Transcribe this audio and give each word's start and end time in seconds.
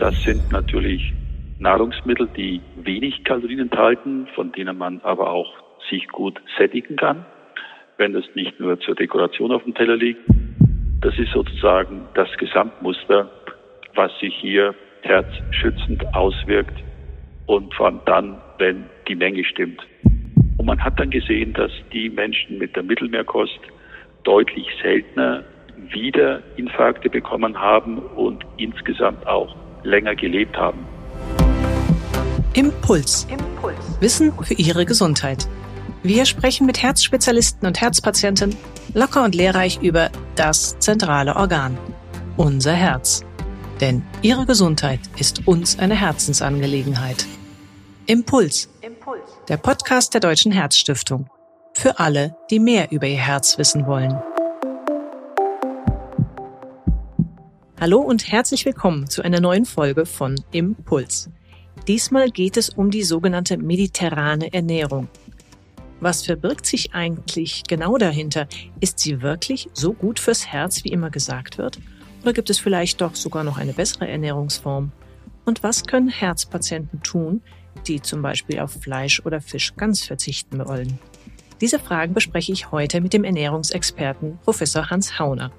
Das 0.00 0.14
sind 0.22 0.50
natürlich 0.50 1.12
Nahrungsmittel, 1.58 2.26
die 2.34 2.62
wenig 2.76 3.22
Kalorien 3.24 3.60
enthalten, 3.60 4.26
von 4.34 4.50
denen 4.50 4.78
man 4.78 5.02
aber 5.02 5.30
auch 5.30 5.52
sich 5.90 6.08
gut 6.08 6.40
sättigen 6.56 6.96
kann, 6.96 7.26
wenn 7.98 8.14
es 8.14 8.24
nicht 8.34 8.58
nur 8.58 8.80
zur 8.80 8.94
Dekoration 8.94 9.52
auf 9.52 9.62
dem 9.64 9.74
Teller 9.74 9.96
liegt. 9.96 10.22
Das 11.02 11.18
ist 11.18 11.30
sozusagen 11.32 12.08
das 12.14 12.28
Gesamtmuster, 12.38 13.30
was 13.94 14.10
sich 14.20 14.34
hier 14.36 14.74
herzschützend 15.02 16.02
auswirkt 16.14 16.82
und 17.44 17.74
vor 17.74 17.86
allem 17.86 18.00
dann, 18.06 18.38
wenn 18.56 18.86
die 19.06 19.16
Menge 19.16 19.44
stimmt. 19.44 19.86
Und 20.56 20.64
man 20.64 20.82
hat 20.82 20.98
dann 20.98 21.10
gesehen, 21.10 21.52
dass 21.52 21.72
die 21.92 22.08
Menschen 22.08 22.56
mit 22.56 22.74
der 22.74 22.84
Mittelmeerkost 22.84 23.60
deutlich 24.24 24.66
seltener 24.82 25.44
wieder 25.90 26.42
Infarkte 26.56 27.10
bekommen 27.10 27.60
haben 27.60 27.98
und 27.98 28.46
insgesamt 28.56 29.26
auch 29.26 29.54
länger 29.82 30.14
gelebt 30.14 30.56
haben. 30.56 30.86
Impuls. 32.54 33.26
Impuls. 33.30 33.76
Wissen 34.00 34.32
für 34.42 34.54
Ihre 34.54 34.84
Gesundheit. 34.84 35.46
Wir 36.02 36.24
sprechen 36.24 36.66
mit 36.66 36.82
Herzspezialisten 36.82 37.66
und 37.66 37.80
Herzpatienten 37.80 38.56
locker 38.94 39.24
und 39.24 39.34
lehrreich 39.34 39.80
über 39.82 40.10
das 40.34 40.78
zentrale 40.78 41.36
Organ, 41.36 41.78
unser 42.36 42.72
Herz. 42.72 43.24
Denn 43.80 44.02
Ihre 44.22 44.46
Gesundheit 44.46 45.00
ist 45.18 45.46
uns 45.46 45.78
eine 45.78 45.94
Herzensangelegenheit. 45.94 47.26
Impuls. 48.06 48.68
Impuls. 48.80 49.20
Der 49.48 49.56
Podcast 49.56 50.14
der 50.14 50.20
Deutschen 50.20 50.52
Herzstiftung. 50.52 51.28
Für 51.74 51.98
alle, 51.98 52.34
die 52.50 52.58
mehr 52.58 52.90
über 52.90 53.06
ihr 53.06 53.18
Herz 53.18 53.56
wissen 53.58 53.86
wollen. 53.86 54.20
Hallo 57.80 57.98
und 57.98 58.30
herzlich 58.30 58.66
willkommen 58.66 59.08
zu 59.08 59.22
einer 59.22 59.40
neuen 59.40 59.64
Folge 59.64 60.04
von 60.04 60.34
Impuls. 60.52 61.30
Diesmal 61.88 62.30
geht 62.30 62.58
es 62.58 62.68
um 62.68 62.90
die 62.90 63.02
sogenannte 63.02 63.56
mediterrane 63.56 64.52
Ernährung. 64.52 65.08
Was 65.98 66.26
verbirgt 66.26 66.66
sich 66.66 66.92
eigentlich 66.92 67.62
genau 67.66 67.96
dahinter? 67.96 68.48
Ist 68.80 68.98
sie 68.98 69.22
wirklich 69.22 69.70
so 69.72 69.94
gut 69.94 70.20
fürs 70.20 70.46
Herz, 70.46 70.84
wie 70.84 70.90
immer 70.90 71.08
gesagt 71.08 71.56
wird? 71.56 71.78
Oder 72.20 72.34
gibt 72.34 72.50
es 72.50 72.58
vielleicht 72.58 73.00
doch 73.00 73.14
sogar 73.14 73.44
noch 73.44 73.56
eine 73.56 73.72
bessere 73.72 74.06
Ernährungsform? 74.06 74.92
Und 75.46 75.62
was 75.62 75.86
können 75.86 76.10
Herzpatienten 76.10 77.02
tun, 77.02 77.40
die 77.86 78.02
zum 78.02 78.20
Beispiel 78.20 78.58
auf 78.58 78.72
Fleisch 78.72 79.24
oder 79.24 79.40
Fisch 79.40 79.74
ganz 79.76 80.04
verzichten 80.04 80.58
wollen? 80.68 80.98
Diese 81.62 81.78
Fragen 81.78 82.12
bespreche 82.12 82.52
ich 82.52 82.72
heute 82.72 83.00
mit 83.00 83.14
dem 83.14 83.24
Ernährungsexperten 83.24 84.38
Professor 84.44 84.90
Hans 84.90 85.18
Hauner. 85.18 85.50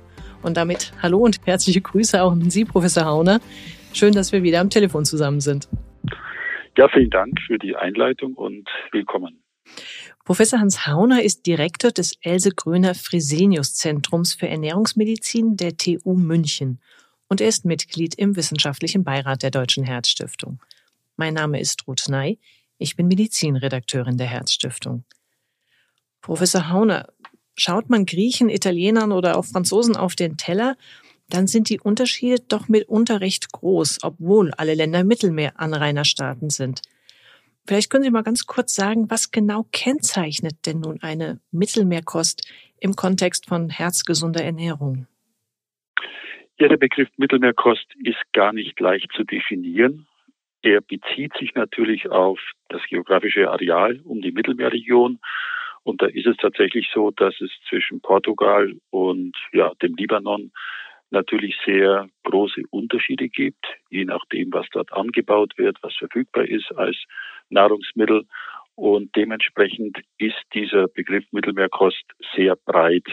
Und 0.43 0.57
damit 0.57 0.91
hallo 1.01 1.19
und 1.19 1.39
herzliche 1.45 1.81
Grüße 1.81 2.21
auch 2.21 2.31
an 2.31 2.49
Sie, 2.49 2.65
Professor 2.65 3.05
Hauner. 3.05 3.39
Schön, 3.93 4.13
dass 4.13 4.31
wir 4.31 4.43
wieder 4.43 4.59
am 4.59 4.69
Telefon 4.69 5.05
zusammen 5.05 5.39
sind. 5.39 5.67
Ja, 6.77 6.87
vielen 6.87 7.09
Dank 7.09 7.39
für 7.45 7.59
die 7.59 7.75
Einleitung 7.75 8.33
und 8.33 8.69
willkommen. 8.91 9.43
Professor 10.23 10.59
Hans 10.59 10.87
Hauner 10.87 11.21
ist 11.23 11.45
Direktor 11.45 11.91
des 11.91 12.17
Else 12.21 12.51
Gröner 12.51 12.95
Fresenius 12.95 13.75
Zentrums 13.75 14.33
für 14.33 14.47
Ernährungsmedizin 14.47 15.57
der 15.57 15.77
TU 15.77 16.13
München 16.13 16.79
und 17.27 17.41
er 17.41 17.47
ist 17.47 17.65
Mitglied 17.65 18.15
im 18.15 18.35
wissenschaftlichen 18.35 19.03
Beirat 19.03 19.43
der 19.43 19.51
Deutschen 19.51 19.83
Herzstiftung. 19.83 20.59
Mein 21.17 21.33
Name 21.33 21.59
ist 21.59 21.87
Ruth 21.87 22.07
Ney, 22.07 22.39
ich 22.77 22.95
bin 22.95 23.07
Medizinredakteurin 23.07 24.17
der 24.17 24.27
Herzstiftung. 24.27 25.03
Professor 26.21 26.69
Hauner, 26.69 27.07
Schaut 27.61 27.91
man 27.91 28.07
Griechen, 28.07 28.49
Italienern 28.49 29.11
oder 29.11 29.37
auch 29.37 29.45
Franzosen 29.45 29.95
auf 29.95 30.15
den 30.15 30.35
Teller, 30.35 30.77
dann 31.29 31.45
sind 31.45 31.69
die 31.69 31.79
Unterschiede 31.79 32.41
doch 32.49 32.67
mitunter 32.67 33.21
recht 33.21 33.51
groß, 33.51 33.99
obwohl 34.01 34.51
alle 34.57 34.73
Länder 34.73 35.03
Mittelmeeranrainerstaaten 35.03 36.49
sind. 36.49 36.81
Vielleicht 37.67 37.91
können 37.91 38.03
Sie 38.03 38.09
mal 38.09 38.23
ganz 38.23 38.47
kurz 38.47 38.73
sagen, 38.73 39.11
was 39.11 39.29
genau 39.29 39.67
kennzeichnet 39.71 40.65
denn 40.65 40.79
nun 40.79 41.03
eine 41.03 41.39
Mittelmeerkost 41.51 42.51
im 42.79 42.95
Kontext 42.95 43.47
von 43.47 43.69
herzgesunder 43.69 44.43
Ernährung? 44.43 45.05
Ja, 46.57 46.67
der 46.67 46.77
Begriff 46.77 47.09
Mittelmeerkost 47.17 47.85
ist 48.03 48.17
gar 48.33 48.53
nicht 48.53 48.79
leicht 48.79 49.11
zu 49.15 49.23
definieren. 49.23 50.07
Er 50.63 50.81
bezieht 50.81 51.33
sich 51.39 51.53
natürlich 51.53 52.09
auf 52.09 52.39
das 52.69 52.81
geografische 52.89 53.51
Areal 53.51 53.99
um 54.03 54.19
die 54.19 54.31
Mittelmeerregion 54.31 55.19
und 55.83 56.01
da 56.01 56.07
ist 56.07 56.27
es 56.27 56.37
tatsächlich 56.37 56.89
so, 56.93 57.11
dass 57.11 57.39
es 57.41 57.51
zwischen 57.67 58.01
Portugal 58.01 58.73
und 58.89 59.35
ja, 59.51 59.71
dem 59.81 59.95
Libanon 59.95 60.51
natürlich 61.09 61.57
sehr 61.65 62.07
große 62.23 62.61
Unterschiede 62.69 63.27
gibt, 63.29 63.65
je 63.89 64.05
nachdem, 64.05 64.53
was 64.53 64.67
dort 64.71 64.93
angebaut 64.93 65.53
wird, 65.57 65.77
was 65.81 65.95
verfügbar 65.95 66.45
ist 66.45 66.71
als 66.77 66.97
Nahrungsmittel. 67.49 68.25
Und 68.75 69.15
dementsprechend 69.15 69.99
ist 70.17 70.41
dieser 70.53 70.87
Begriff 70.87 71.25
Mittelmeerkost 71.31 72.03
sehr 72.35 72.55
breit. 72.55 73.05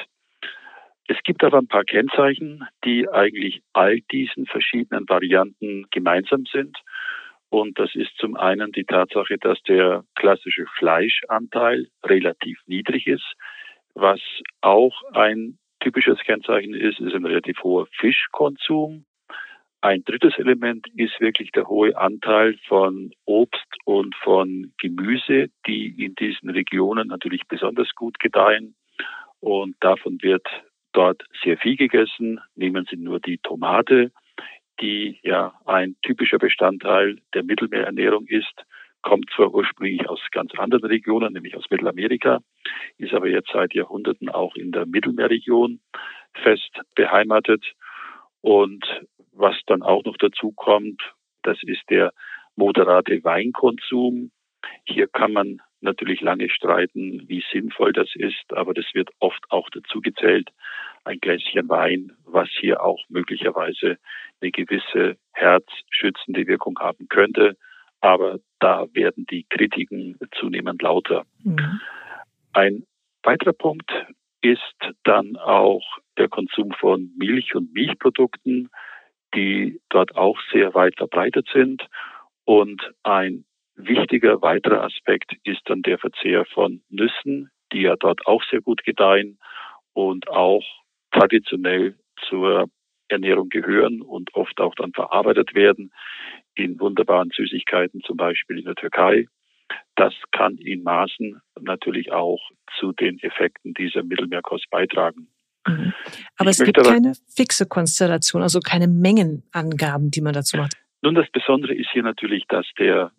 Es 1.08 1.16
gibt 1.24 1.42
aber 1.42 1.58
ein 1.58 1.68
paar 1.68 1.84
Kennzeichen, 1.84 2.64
die 2.84 3.08
eigentlich 3.08 3.62
all 3.72 4.00
diesen 4.12 4.46
verschiedenen 4.46 5.08
Varianten 5.08 5.86
gemeinsam 5.90 6.44
sind. 6.46 6.76
Und 7.50 7.78
das 7.78 7.94
ist 7.94 8.14
zum 8.18 8.36
einen 8.36 8.72
die 8.72 8.84
Tatsache, 8.84 9.38
dass 9.38 9.60
der 9.62 10.04
klassische 10.14 10.66
Fleischanteil 10.76 11.86
relativ 12.04 12.58
niedrig 12.66 13.06
ist. 13.06 13.34
Was 13.94 14.20
auch 14.60 14.94
ein 15.12 15.58
typisches 15.80 16.18
Kennzeichen 16.20 16.74
ist, 16.74 17.00
ist 17.00 17.14
ein 17.14 17.24
relativ 17.24 17.62
hoher 17.62 17.86
Fischkonsum. 17.98 19.04
Ein 19.80 20.02
drittes 20.04 20.36
Element 20.38 20.88
ist 20.96 21.20
wirklich 21.20 21.52
der 21.52 21.68
hohe 21.68 21.96
Anteil 21.96 22.58
von 22.66 23.12
Obst 23.24 23.66
und 23.84 24.14
von 24.16 24.72
Gemüse, 24.78 25.50
die 25.66 26.04
in 26.04 26.16
diesen 26.16 26.50
Regionen 26.50 27.08
natürlich 27.08 27.46
besonders 27.46 27.94
gut 27.94 28.18
gedeihen. 28.18 28.74
Und 29.40 29.76
davon 29.80 30.20
wird 30.20 30.46
dort 30.92 31.22
sehr 31.44 31.56
viel 31.58 31.76
gegessen. 31.76 32.40
Nehmen 32.56 32.86
Sie 32.90 32.96
nur 32.96 33.20
die 33.20 33.38
Tomate 33.38 34.10
die 34.80 35.18
ja 35.22 35.54
ein 35.64 35.96
typischer 36.02 36.38
Bestandteil 36.38 37.18
der 37.34 37.42
Mittelmeerernährung 37.44 38.26
ist, 38.26 38.64
kommt 39.02 39.30
zwar 39.34 39.52
ursprünglich 39.54 40.08
aus 40.08 40.20
ganz 40.32 40.52
anderen 40.58 40.84
Regionen, 40.84 41.32
nämlich 41.32 41.56
aus 41.56 41.64
Mittelamerika, 41.70 42.40
ist 42.98 43.14
aber 43.14 43.28
jetzt 43.28 43.50
seit 43.52 43.74
Jahrhunderten 43.74 44.28
auch 44.28 44.54
in 44.54 44.72
der 44.72 44.86
Mittelmeerregion 44.86 45.80
fest 46.42 46.70
beheimatet. 46.94 47.64
Und 48.40 48.84
was 49.32 49.56
dann 49.66 49.82
auch 49.82 50.04
noch 50.04 50.16
dazu 50.16 50.52
kommt, 50.52 51.00
das 51.42 51.58
ist 51.62 51.82
der 51.90 52.12
moderate 52.56 53.22
Weinkonsum. 53.24 54.30
Hier 54.84 55.06
kann 55.06 55.32
man 55.32 55.60
natürlich 55.80 56.20
lange 56.20 56.48
streiten, 56.50 57.28
wie 57.28 57.44
sinnvoll 57.52 57.92
das 57.92 58.08
ist, 58.14 58.52
aber 58.52 58.74
das 58.74 58.86
wird 58.94 59.10
oft 59.18 59.44
auch 59.50 59.68
dazu 59.70 60.00
gezählt, 60.00 60.50
ein 61.04 61.20
Gläschen 61.20 61.68
Wein, 61.68 62.12
was 62.24 62.48
hier 62.50 62.82
auch 62.82 63.02
möglicherweise 63.08 63.98
eine 64.40 64.50
gewisse 64.50 65.16
herzschützende 65.32 66.46
Wirkung 66.46 66.78
haben 66.78 67.08
könnte. 67.08 67.56
Aber 68.00 68.38
da 68.60 68.86
werden 68.92 69.26
die 69.30 69.44
Kritiken 69.48 70.16
zunehmend 70.38 70.82
lauter. 70.82 71.24
Mhm. 71.42 71.80
Ein 72.52 72.86
weiterer 73.22 73.52
Punkt 73.52 73.90
ist 74.40 74.76
dann 75.04 75.36
auch 75.36 75.84
der 76.16 76.28
Konsum 76.28 76.72
von 76.72 77.10
Milch 77.16 77.54
und 77.54 77.72
Milchprodukten, 77.72 78.70
die 79.34 79.80
dort 79.88 80.16
auch 80.16 80.38
sehr 80.52 80.74
weit 80.74 80.96
verbreitet 80.96 81.48
sind. 81.52 81.86
Und 82.44 82.92
ein 83.02 83.44
wichtiger 83.78 84.42
weiterer 84.42 84.82
Aspekt 84.84 85.32
ist 85.44 85.60
dann 85.66 85.82
der 85.82 85.98
Verzehr 85.98 86.44
von 86.46 86.82
Nüssen, 86.90 87.50
die 87.72 87.82
ja 87.82 87.96
dort 87.96 88.26
auch 88.26 88.42
sehr 88.50 88.60
gut 88.60 88.84
gedeihen 88.84 89.38
und 89.92 90.28
auch 90.28 90.64
traditionell 91.12 91.94
zur 92.28 92.68
Ernährung 93.08 93.48
gehören 93.48 94.02
und 94.02 94.34
oft 94.34 94.60
auch 94.60 94.74
dann 94.74 94.92
verarbeitet 94.92 95.54
werden 95.54 95.92
in 96.54 96.78
wunderbaren 96.78 97.30
Süßigkeiten, 97.34 98.02
zum 98.02 98.16
Beispiel 98.16 98.58
in 98.58 98.64
der 98.64 98.74
Türkei. 98.74 99.26
Das 99.96 100.14
kann 100.32 100.56
in 100.58 100.82
Maßen 100.82 101.40
natürlich 101.60 102.12
auch 102.12 102.40
zu 102.78 102.92
den 102.92 103.18
Effekten 103.20 103.74
dieser 103.74 104.02
Mittelmeerkost 104.02 104.68
beitragen. 104.70 105.28
Mhm. 105.66 105.92
Aber 106.36 106.50
ich 106.50 106.58
es 106.58 106.64
gibt 106.64 106.78
aber, 106.78 106.90
keine 106.90 107.12
fixe 107.34 107.66
Konstellation, 107.66 108.42
also 108.42 108.60
keine 108.60 108.88
Mengenangaben, 108.88 110.10
die 110.10 110.20
man 110.20 110.32
dazu 110.32 110.56
macht. 110.56 110.74
Nun, 111.02 111.14
das 111.14 111.30
Besondere 111.30 111.74
ist 111.74 111.90
hier 111.92 112.02
natürlich, 112.02 112.44
dass 112.48 112.66
der 112.78 113.12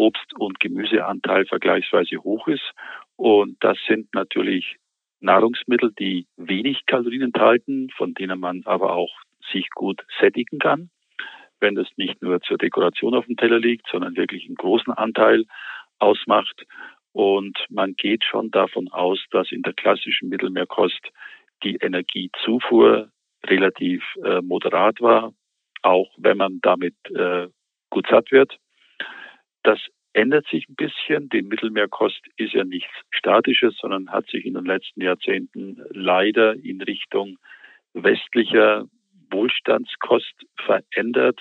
Obst- 0.00 0.34
und 0.38 0.60
Gemüseanteil 0.60 1.44
vergleichsweise 1.46 2.16
hoch 2.24 2.48
ist. 2.48 2.72
Und 3.16 3.56
das 3.60 3.78
sind 3.86 4.14
natürlich 4.14 4.76
Nahrungsmittel, 5.20 5.92
die 5.98 6.26
wenig 6.36 6.86
Kalorien 6.86 7.22
enthalten, 7.22 7.90
von 7.96 8.14
denen 8.14 8.40
man 8.40 8.62
aber 8.64 8.94
auch 8.94 9.14
sich 9.52 9.68
gut 9.70 10.00
sättigen 10.18 10.58
kann, 10.58 10.90
wenn 11.60 11.74
das 11.74 11.88
nicht 11.96 12.22
nur 12.22 12.40
zur 12.40 12.56
Dekoration 12.58 13.14
auf 13.14 13.26
dem 13.26 13.36
Teller 13.36 13.58
liegt, 13.58 13.86
sondern 13.90 14.16
wirklich 14.16 14.46
einen 14.46 14.56
großen 14.56 14.92
Anteil 14.94 15.44
ausmacht. 15.98 16.64
Und 17.12 17.56
man 17.68 17.94
geht 17.94 18.24
schon 18.24 18.50
davon 18.50 18.88
aus, 18.88 19.18
dass 19.30 19.52
in 19.52 19.62
der 19.62 19.74
klassischen 19.74 20.28
Mittelmeerkost 20.30 21.10
die 21.62 21.76
Energiezufuhr 21.76 23.10
relativ 23.44 24.02
äh, 24.24 24.40
moderat 24.40 25.00
war. 25.00 25.32
auch 25.82 26.10
wenn 26.18 26.36
man 26.36 26.60
damit 26.62 26.94
äh, 27.10 27.48
gut 27.90 28.06
satt 28.08 28.30
wird. 28.32 28.58
Das 29.62 29.78
ändert 30.12 30.46
sich 30.48 30.68
ein 30.68 30.74
bisschen. 30.74 31.28
Die 31.28 31.42
Mittelmeerkost 31.42 32.20
ist 32.36 32.52
ja 32.52 32.64
nichts 32.64 32.92
Statisches, 33.10 33.76
sondern 33.78 34.10
hat 34.10 34.26
sich 34.28 34.44
in 34.44 34.54
den 34.54 34.64
letzten 34.64 35.02
Jahrzehnten 35.02 35.82
leider 35.90 36.54
in 36.54 36.82
Richtung 36.82 37.38
westlicher 37.92 38.86
Wohlstandskost 39.30 40.34
verändert, 40.64 41.40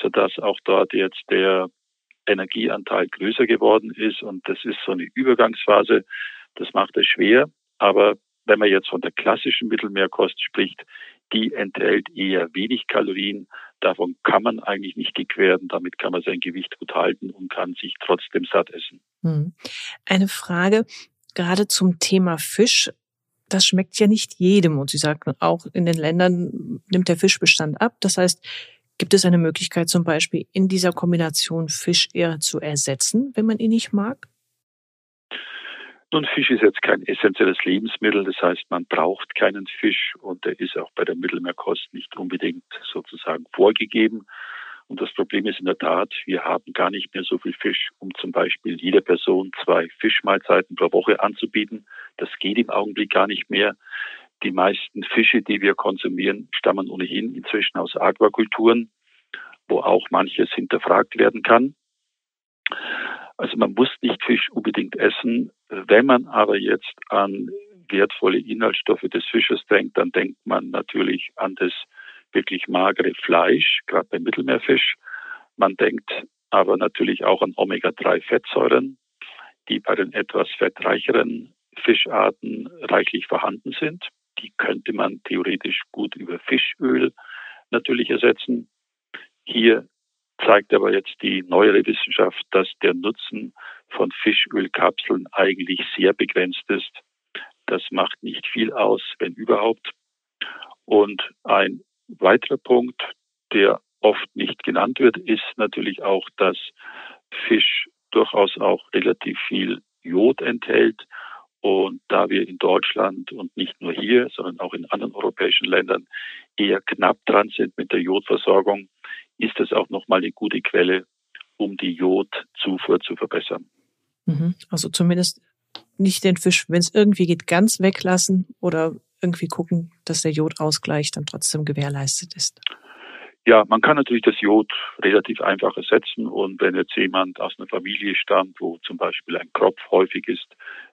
sodass 0.00 0.38
auch 0.38 0.58
dort 0.64 0.92
jetzt 0.92 1.22
der 1.30 1.68
Energieanteil 2.26 3.08
größer 3.08 3.46
geworden 3.46 3.92
ist. 3.94 4.22
Und 4.22 4.48
das 4.48 4.64
ist 4.64 4.78
so 4.86 4.92
eine 4.92 5.06
Übergangsphase. 5.14 6.04
Das 6.54 6.72
macht 6.72 6.96
es 6.96 7.06
schwer. 7.06 7.46
Aber 7.78 8.14
wenn 8.44 8.58
man 8.58 8.68
jetzt 8.68 8.88
von 8.88 9.00
der 9.00 9.12
klassischen 9.12 9.68
Mittelmeerkost 9.68 10.40
spricht, 10.42 10.82
die 11.32 11.52
enthält 11.52 12.08
eher 12.14 12.48
wenig 12.54 12.86
Kalorien. 12.86 13.48
Davon 13.82 14.14
kann 14.22 14.44
man 14.44 14.60
eigentlich 14.60 14.96
nicht 14.96 15.16
dick 15.18 15.36
werden. 15.36 15.66
Damit 15.66 15.98
kann 15.98 16.12
man 16.12 16.22
sein 16.22 16.38
Gewicht 16.38 16.78
gut 16.78 16.94
halten 16.94 17.30
und 17.30 17.50
kann 17.50 17.74
sich 17.74 17.96
trotzdem 18.00 18.44
satt 18.50 18.70
essen. 18.70 19.00
Hm. 19.22 19.54
Eine 20.06 20.28
Frage 20.28 20.86
gerade 21.34 21.66
zum 21.66 21.98
Thema 21.98 22.38
Fisch. 22.38 22.90
Das 23.48 23.66
schmeckt 23.66 23.98
ja 23.98 24.06
nicht 24.06 24.34
jedem. 24.38 24.78
Und 24.78 24.90
Sie 24.90 24.98
sagten, 24.98 25.34
auch 25.40 25.66
in 25.72 25.84
den 25.84 25.96
Ländern 25.96 26.80
nimmt 26.90 27.08
der 27.08 27.16
Fischbestand 27.16 27.80
ab. 27.80 27.96
Das 27.98 28.18
heißt, 28.18 28.46
gibt 28.98 29.14
es 29.14 29.24
eine 29.24 29.38
Möglichkeit 29.38 29.88
zum 29.88 30.04
Beispiel 30.04 30.46
in 30.52 30.68
dieser 30.68 30.92
Kombination 30.92 31.68
Fisch 31.68 32.08
eher 32.12 32.38
zu 32.38 32.60
ersetzen, 32.60 33.32
wenn 33.34 33.46
man 33.46 33.58
ihn 33.58 33.70
nicht 33.70 33.92
mag? 33.92 34.28
Nun, 36.14 36.26
Fisch 36.26 36.50
ist 36.50 36.60
jetzt 36.60 36.82
kein 36.82 37.00
essentielles 37.06 37.56
Lebensmittel, 37.64 38.22
das 38.24 38.36
heißt, 38.42 38.64
man 38.68 38.84
braucht 38.84 39.34
keinen 39.34 39.66
Fisch 39.66 40.12
und 40.20 40.44
er 40.44 40.60
ist 40.60 40.76
auch 40.76 40.90
bei 40.94 41.06
der 41.06 41.14
Mittelmeerkost 41.14 41.88
nicht 41.92 42.14
unbedingt 42.18 42.64
sozusagen 42.92 43.46
vorgegeben. 43.54 44.26
Und 44.88 45.00
das 45.00 45.10
Problem 45.14 45.46
ist 45.46 45.58
in 45.58 45.64
der 45.64 45.78
Tat, 45.78 46.12
wir 46.26 46.44
haben 46.44 46.70
gar 46.74 46.90
nicht 46.90 47.14
mehr 47.14 47.24
so 47.24 47.38
viel 47.38 47.54
Fisch, 47.54 47.88
um 47.98 48.14
zum 48.16 48.30
Beispiel 48.30 48.78
jeder 48.78 49.00
Person 49.00 49.52
zwei 49.64 49.88
Fischmahlzeiten 50.00 50.76
pro 50.76 50.92
Woche 50.92 51.18
anzubieten. 51.18 51.86
Das 52.18 52.28
geht 52.40 52.58
im 52.58 52.68
Augenblick 52.68 53.08
gar 53.08 53.26
nicht 53.26 53.48
mehr. 53.48 53.74
Die 54.42 54.52
meisten 54.52 55.04
Fische, 55.04 55.40
die 55.40 55.62
wir 55.62 55.74
konsumieren, 55.74 56.50
stammen 56.54 56.90
ohnehin 56.90 57.34
inzwischen 57.34 57.78
aus 57.78 57.96
Aquakulturen, 57.96 58.90
wo 59.66 59.80
auch 59.80 60.10
manches 60.10 60.52
hinterfragt 60.52 61.18
werden 61.18 61.42
kann. 61.42 61.74
Also 63.42 63.56
man 63.56 63.74
muss 63.74 63.88
nicht 64.02 64.22
Fisch 64.22 64.48
unbedingt 64.52 64.94
essen. 64.94 65.50
Wenn 65.68 66.06
man 66.06 66.26
aber 66.26 66.56
jetzt 66.56 66.94
an 67.08 67.48
wertvolle 67.88 68.38
Inhaltsstoffe 68.38 69.00
des 69.00 69.24
Fisches 69.24 69.66
denkt, 69.68 69.98
dann 69.98 70.12
denkt 70.12 70.38
man 70.44 70.70
natürlich 70.70 71.30
an 71.34 71.56
das 71.56 71.72
wirklich 72.30 72.68
magere 72.68 73.12
Fleisch, 73.20 73.80
gerade 73.88 74.06
beim 74.08 74.22
Mittelmeerfisch. 74.22 74.94
Man 75.56 75.74
denkt 75.74 76.08
aber 76.50 76.76
natürlich 76.76 77.24
auch 77.24 77.42
an 77.42 77.52
Omega-3-Fettsäuren, 77.56 78.96
die 79.68 79.80
bei 79.80 79.96
den 79.96 80.12
etwas 80.12 80.48
fettreicheren 80.56 81.52
Fischarten 81.78 82.68
reichlich 82.82 83.26
vorhanden 83.26 83.72
sind. 83.72 84.06
Die 84.38 84.52
könnte 84.56 84.92
man 84.92 85.20
theoretisch 85.24 85.80
gut 85.90 86.14
über 86.14 86.38
Fischöl 86.38 87.12
natürlich 87.72 88.08
ersetzen. 88.08 88.68
Hier 89.44 89.88
zeigt 90.44 90.72
aber 90.74 90.92
jetzt 90.92 91.14
die 91.22 91.42
neuere 91.42 91.84
Wissenschaft, 91.86 92.42
dass 92.50 92.68
der 92.82 92.94
Nutzen 92.94 93.54
von 93.90 94.10
Fischölkapseln 94.22 95.26
eigentlich 95.32 95.80
sehr 95.96 96.12
begrenzt 96.12 96.64
ist. 96.68 96.90
Das 97.66 97.82
macht 97.90 98.22
nicht 98.22 98.46
viel 98.46 98.72
aus, 98.72 99.02
wenn 99.18 99.34
überhaupt. 99.34 99.90
Und 100.84 101.22
ein 101.44 101.80
weiterer 102.08 102.58
Punkt, 102.58 103.00
der 103.52 103.80
oft 104.00 104.26
nicht 104.34 104.62
genannt 104.62 104.98
wird, 104.98 105.16
ist 105.16 105.44
natürlich 105.56 106.02
auch, 106.02 106.28
dass 106.36 106.58
Fisch 107.46 107.88
durchaus 108.10 108.58
auch 108.58 108.92
relativ 108.92 109.38
viel 109.48 109.80
Jod 110.02 110.40
enthält. 110.42 111.02
Und 111.60 112.00
da 112.08 112.28
wir 112.28 112.46
in 112.48 112.58
Deutschland 112.58 113.30
und 113.30 113.56
nicht 113.56 113.80
nur 113.80 113.92
hier, 113.92 114.28
sondern 114.34 114.58
auch 114.58 114.74
in 114.74 114.90
anderen 114.90 115.14
europäischen 115.14 115.66
Ländern 115.66 116.08
eher 116.56 116.80
knapp 116.80 117.18
dran 117.24 117.50
sind 117.56 117.78
mit 117.78 117.92
der 117.92 118.00
Jodversorgung, 118.00 118.88
ist 119.42 119.58
es 119.58 119.72
auch 119.72 119.88
nochmal 119.90 120.18
eine 120.18 120.32
gute 120.32 120.60
Quelle, 120.60 121.04
um 121.56 121.76
die 121.76 121.92
Jodzufuhr 121.92 123.00
zu 123.00 123.16
verbessern. 123.16 123.66
Mhm. 124.26 124.54
Also 124.70 124.88
zumindest 124.88 125.40
nicht 125.98 126.24
den 126.24 126.36
Fisch, 126.36 126.66
wenn 126.68 126.78
es 126.78 126.94
irgendwie 126.94 127.26
geht, 127.26 127.46
ganz 127.46 127.80
weglassen 127.80 128.46
oder 128.60 128.94
irgendwie 129.20 129.48
gucken, 129.48 129.90
dass 130.04 130.22
der 130.22 130.32
Jodausgleich 130.32 131.10
dann 131.10 131.26
trotzdem 131.26 131.64
gewährleistet 131.64 132.34
ist. 132.36 132.60
Ja, 133.44 133.64
man 133.66 133.80
kann 133.80 133.96
natürlich 133.96 134.22
das 134.22 134.40
Jod 134.40 134.70
relativ 135.00 135.40
einfach 135.40 135.76
ersetzen 135.76 136.26
und 136.26 136.60
wenn 136.60 136.76
jetzt 136.76 136.94
jemand 136.96 137.40
aus 137.40 137.54
einer 137.58 137.66
Familie 137.66 138.14
stammt, 138.14 138.60
wo 138.60 138.78
zum 138.86 138.96
Beispiel 138.96 139.36
ein 139.36 139.52
Kropf 139.52 139.78
häufig 139.90 140.28
ist, 140.28 140.46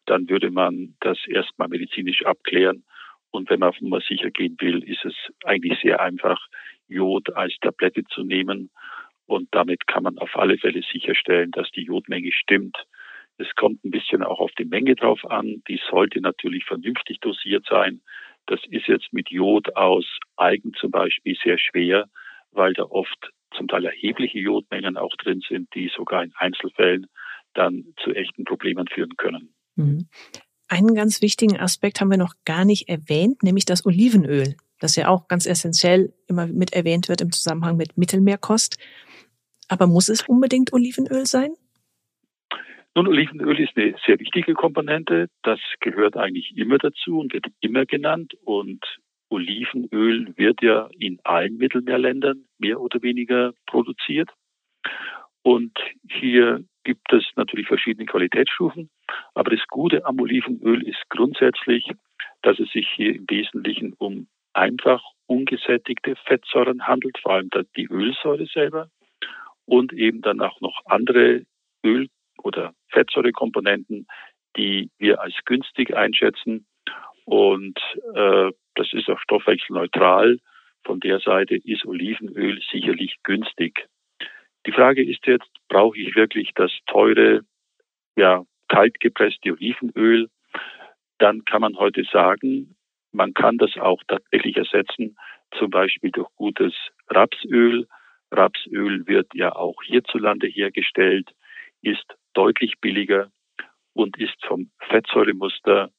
dann 0.05 0.27
würde 0.27 0.49
man 0.49 0.95
das 1.01 1.19
erstmal 1.27 1.67
medizinisch 1.67 2.25
abklären 2.25 2.83
und 3.29 3.49
wenn 3.49 3.59
man 3.59 3.69
auf 3.69 3.81
Nummer 3.81 4.01
sicher 4.01 4.31
gehen 4.31 4.57
will, 4.59 4.83
ist 4.83 5.05
es 5.05 5.13
eigentlich 5.43 5.79
sehr 5.81 5.99
einfach, 6.01 6.47
Jod 6.89 7.35
als 7.35 7.55
Tablette 7.61 8.03
zu 8.05 8.23
nehmen. 8.23 8.69
Und 9.25 9.47
damit 9.51 9.87
kann 9.87 10.03
man 10.03 10.17
auf 10.17 10.35
alle 10.35 10.57
Fälle 10.57 10.81
sicherstellen, 10.91 11.51
dass 11.51 11.69
die 11.71 11.83
Jodmenge 11.83 12.31
stimmt. 12.31 12.77
Es 13.37 13.47
kommt 13.55 13.83
ein 13.85 13.91
bisschen 13.91 14.23
auch 14.23 14.39
auf 14.39 14.51
die 14.57 14.65
Menge 14.65 14.95
drauf 14.95 15.23
an. 15.25 15.61
Die 15.67 15.79
sollte 15.89 16.19
natürlich 16.19 16.65
vernünftig 16.65 17.19
dosiert 17.19 17.65
sein. 17.69 18.01
Das 18.47 18.59
ist 18.69 18.87
jetzt 18.87 19.13
mit 19.13 19.29
Jod 19.29 19.75
aus 19.75 20.05
Eigen 20.35 20.73
zum 20.73 20.91
Beispiel 20.91 21.37
sehr 21.41 21.57
schwer, 21.59 22.09
weil 22.51 22.73
da 22.73 22.83
oft 22.83 23.31
zum 23.55 23.67
Teil 23.67 23.85
erhebliche 23.85 24.39
Jodmengen 24.39 24.97
auch 24.97 25.15
drin 25.15 25.41
sind, 25.47 25.73
die 25.73 25.91
sogar 25.95 26.23
in 26.23 26.33
Einzelfällen 26.35 27.07
dann 27.53 27.93
zu 28.03 28.11
echten 28.11 28.43
Problemen 28.43 28.87
führen 28.87 29.15
können. 29.17 29.53
Mhm. 29.75 30.07
Einen 30.67 30.93
ganz 30.93 31.21
wichtigen 31.21 31.59
Aspekt 31.59 31.99
haben 31.99 32.11
wir 32.11 32.17
noch 32.17 32.35
gar 32.45 32.63
nicht 32.63 32.89
erwähnt, 32.89 33.41
nämlich 33.41 33.65
das 33.65 33.85
Olivenöl, 33.85 34.55
das 34.79 34.95
ja 34.95 35.07
auch 35.07 35.27
ganz 35.27 35.45
essentiell 35.45 36.13
immer 36.27 36.47
mit 36.47 36.73
erwähnt 36.73 37.09
wird 37.09 37.21
im 37.21 37.31
Zusammenhang 37.31 37.77
mit 37.77 37.97
Mittelmeerkost. 37.97 38.77
Aber 39.67 39.87
muss 39.87 40.09
es 40.09 40.27
unbedingt 40.27 40.73
Olivenöl 40.73 41.25
sein? 41.25 41.51
Nun, 42.95 43.07
Olivenöl 43.07 43.59
ist 43.59 43.77
eine 43.77 43.95
sehr 44.05 44.19
wichtige 44.19 44.53
Komponente. 44.53 45.29
Das 45.43 45.59
gehört 45.79 46.17
eigentlich 46.17 46.57
immer 46.57 46.79
dazu 46.79 47.19
und 47.19 47.33
wird 47.33 47.45
immer 47.61 47.85
genannt. 47.85 48.33
Und 48.43 48.83
Olivenöl 49.29 50.33
wird 50.37 50.61
ja 50.61 50.89
in 50.97 51.19
allen 51.23 51.57
Mittelmeerländern 51.57 52.45
mehr 52.57 52.81
oder 52.81 53.01
weniger 53.01 53.53
produziert. 53.67 54.29
Und 55.43 55.77
hier 56.09 56.63
gibt 56.83 57.13
es 57.13 57.23
natürlich 57.35 57.67
verschiedene 57.67 58.05
Qualitätsstufen. 58.05 58.89
Aber 59.35 59.55
das 59.55 59.65
Gute 59.67 60.05
am 60.05 60.19
Olivenöl 60.19 60.85
ist 60.87 61.03
grundsätzlich, 61.09 61.91
dass 62.41 62.59
es 62.59 62.69
sich 62.71 62.87
hier 62.95 63.15
im 63.15 63.25
Wesentlichen 63.29 63.93
um 63.93 64.27
einfach 64.53 65.03
ungesättigte 65.27 66.15
Fettsäuren 66.25 66.87
handelt, 66.87 67.17
vor 67.21 67.33
allem 67.33 67.49
die 67.75 67.87
Ölsäure 67.89 68.45
selber 68.47 68.89
und 69.65 69.93
eben 69.93 70.21
dann 70.21 70.41
auch 70.41 70.59
noch 70.61 70.81
andere 70.85 71.43
Öl- 71.83 72.09
oder 72.41 72.73
Fettsäurekomponenten, 72.89 74.07
die 74.57 74.89
wir 74.97 75.21
als 75.21 75.35
günstig 75.45 75.95
einschätzen. 75.95 76.65
Und 77.25 77.79
äh, 78.15 78.51
das 78.75 78.93
ist 78.93 79.09
auch 79.09 79.19
stoffwechselneutral. 79.19 80.39
Von 80.83 80.99
der 80.99 81.19
Seite 81.19 81.55
ist 81.55 81.85
Olivenöl 81.85 82.59
sicherlich 82.71 83.17
günstig. 83.23 83.87
Die 84.65 84.71
Frage 84.71 85.03
ist 85.03 85.25
jetzt, 85.27 85.49
brauche 85.67 85.97
ich 85.97 86.15
wirklich 86.15 86.51
das 86.55 86.71
teure, 86.87 87.41
ja, 88.17 88.43
kaltgepresste 88.67 89.51
Olivenöl? 89.51 90.29
Dann 91.19 91.45
kann 91.45 91.61
man 91.61 91.77
heute 91.77 92.03
sagen, 92.05 92.75
man 93.11 93.33
kann 93.33 93.57
das 93.57 93.75
auch 93.77 94.01
tatsächlich 94.07 94.57
ersetzen, 94.57 95.17
zum 95.57 95.69
Beispiel 95.69 96.11
durch 96.11 96.29
gutes 96.35 96.73
Rapsöl. 97.07 97.87
Rapsöl 98.31 99.07
wird 99.07 99.27
ja 99.33 99.55
auch 99.55 99.81
hierzulande 99.83 100.47
hergestellt, 100.47 101.29
ist 101.81 102.05
deutlich 102.33 102.79
billiger 102.79 103.31
und 103.93 104.17
ist 104.17 104.45
vom 104.45 104.69
Fettsäuremuster 104.89 105.89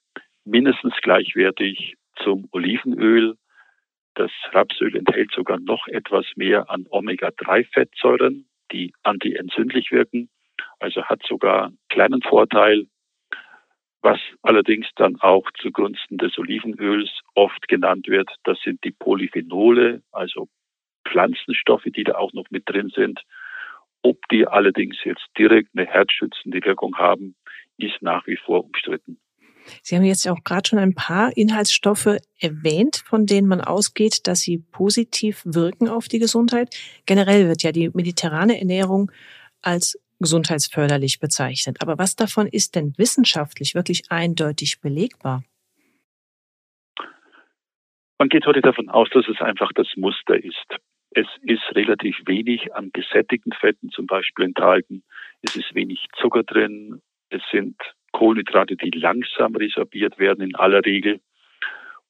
mindestens 0.45 0.95
gleichwertig 1.03 1.97
zum 2.23 2.49
Olivenöl. 2.53 3.35
Das 4.15 4.31
Rapsöl 4.53 4.97
enthält 4.97 5.33
sogar 5.33 5.59
noch 5.59 5.87
etwas 5.89 6.27
mehr 6.37 6.71
an 6.71 6.87
Omega-3-Fettsäuren 6.89 8.47
die 8.73 8.93
antientzündlich 9.03 9.91
wirken. 9.91 10.31
Also 10.79 11.05
hat 11.05 11.23
sogar 11.27 11.67
einen 11.67 11.79
kleinen 11.89 12.23
Vorteil, 12.23 12.87
was 14.03 14.19
allerdings 14.43 14.87
dann 14.97 15.17
auch 15.21 15.51
zugunsten 15.61 16.19
des 16.19 16.39
Olivenöls 16.39 17.11
oft 17.35 17.69
genannt 17.69 18.09
wird. 18.09 18.31
Das 18.45 18.59
sind 18.65 18.83
die 18.85 18.93
Polyphenole, 18.93 20.03
also 20.13 20.49
Pflanzenstoffe, 21.09 21.85
die 21.85 22.05
da 22.05 22.15
auch 22.15 22.33
noch 22.33 22.51
mit 22.51 22.69
drin 22.69 22.91
sind. 22.95 23.21
Ob 24.03 24.17
die 24.31 24.47
allerdings 24.47 24.97
jetzt 25.05 25.27
direkt 25.37 25.71
eine 25.75 25.87
herzschützende 25.87 26.65
Wirkung 26.65 26.97
haben, 26.97 27.35
ist 27.77 28.01
nach 28.01 28.27
wie 28.27 28.37
vor 28.37 28.65
umstritten. 28.65 29.19
Sie 29.83 29.95
haben 29.95 30.05
jetzt 30.05 30.27
auch 30.29 30.43
gerade 30.43 30.69
schon 30.69 30.79
ein 30.79 30.95
paar 30.95 31.37
Inhaltsstoffe 31.37 32.17
erwähnt, 32.39 33.03
von 33.05 33.27
denen 33.27 33.47
man 33.47 33.61
ausgeht, 33.61 34.27
dass 34.27 34.41
sie 34.41 34.59
positiv 34.59 35.43
wirken 35.45 35.89
auf 35.89 36.09
die 36.09 36.19
Gesundheit. 36.19 36.75
Generell 37.05 37.47
wird 37.49 37.63
ja 37.63 37.73
die 37.73 37.91
mediterrane 37.93 38.59
Ernährung 38.59 39.13
als 39.61 39.99
gesundheitsförderlich 40.21 41.19
bezeichnet. 41.19 41.79
Aber 41.81 41.99
was 41.99 42.15
davon 42.15 42.47
ist 42.47 42.77
denn 42.77 42.95
wissenschaftlich 42.97 43.75
wirklich 43.75 44.05
eindeutig 44.11 44.81
belegbar? 44.81 45.43
Man 48.19 48.29
geht 48.29 48.47
heute 48.47 48.61
davon 48.61 48.91
aus, 48.91 49.09
dass 49.13 49.27
es 49.29 49.41
einfach 49.41 49.73
das 49.75 49.89
Muster 49.97 50.37
ist. 50.37 50.77
Es 51.13 51.27
ist 51.43 51.63
relativ 51.75 52.17
wenig 52.27 52.73
an 52.75 52.91
gesättigten 52.93 53.53
Fetten 53.53 53.91
zum 53.91 54.07
Beispiel 54.07 54.45
enthalten. 54.45 55.03
Es 55.43 55.57
ist 55.57 55.75
wenig 55.75 56.07
Zucker 56.21 56.45
drin. 56.45 57.01
Es 57.31 57.43
sind 57.51 57.77
Kohlenhydrate, 58.13 58.77
die 58.77 58.91
langsam 58.91 59.57
resorbiert 59.57 60.19
werden 60.19 60.45
in 60.45 60.55
aller 60.55 60.85
Regel. 60.85 61.21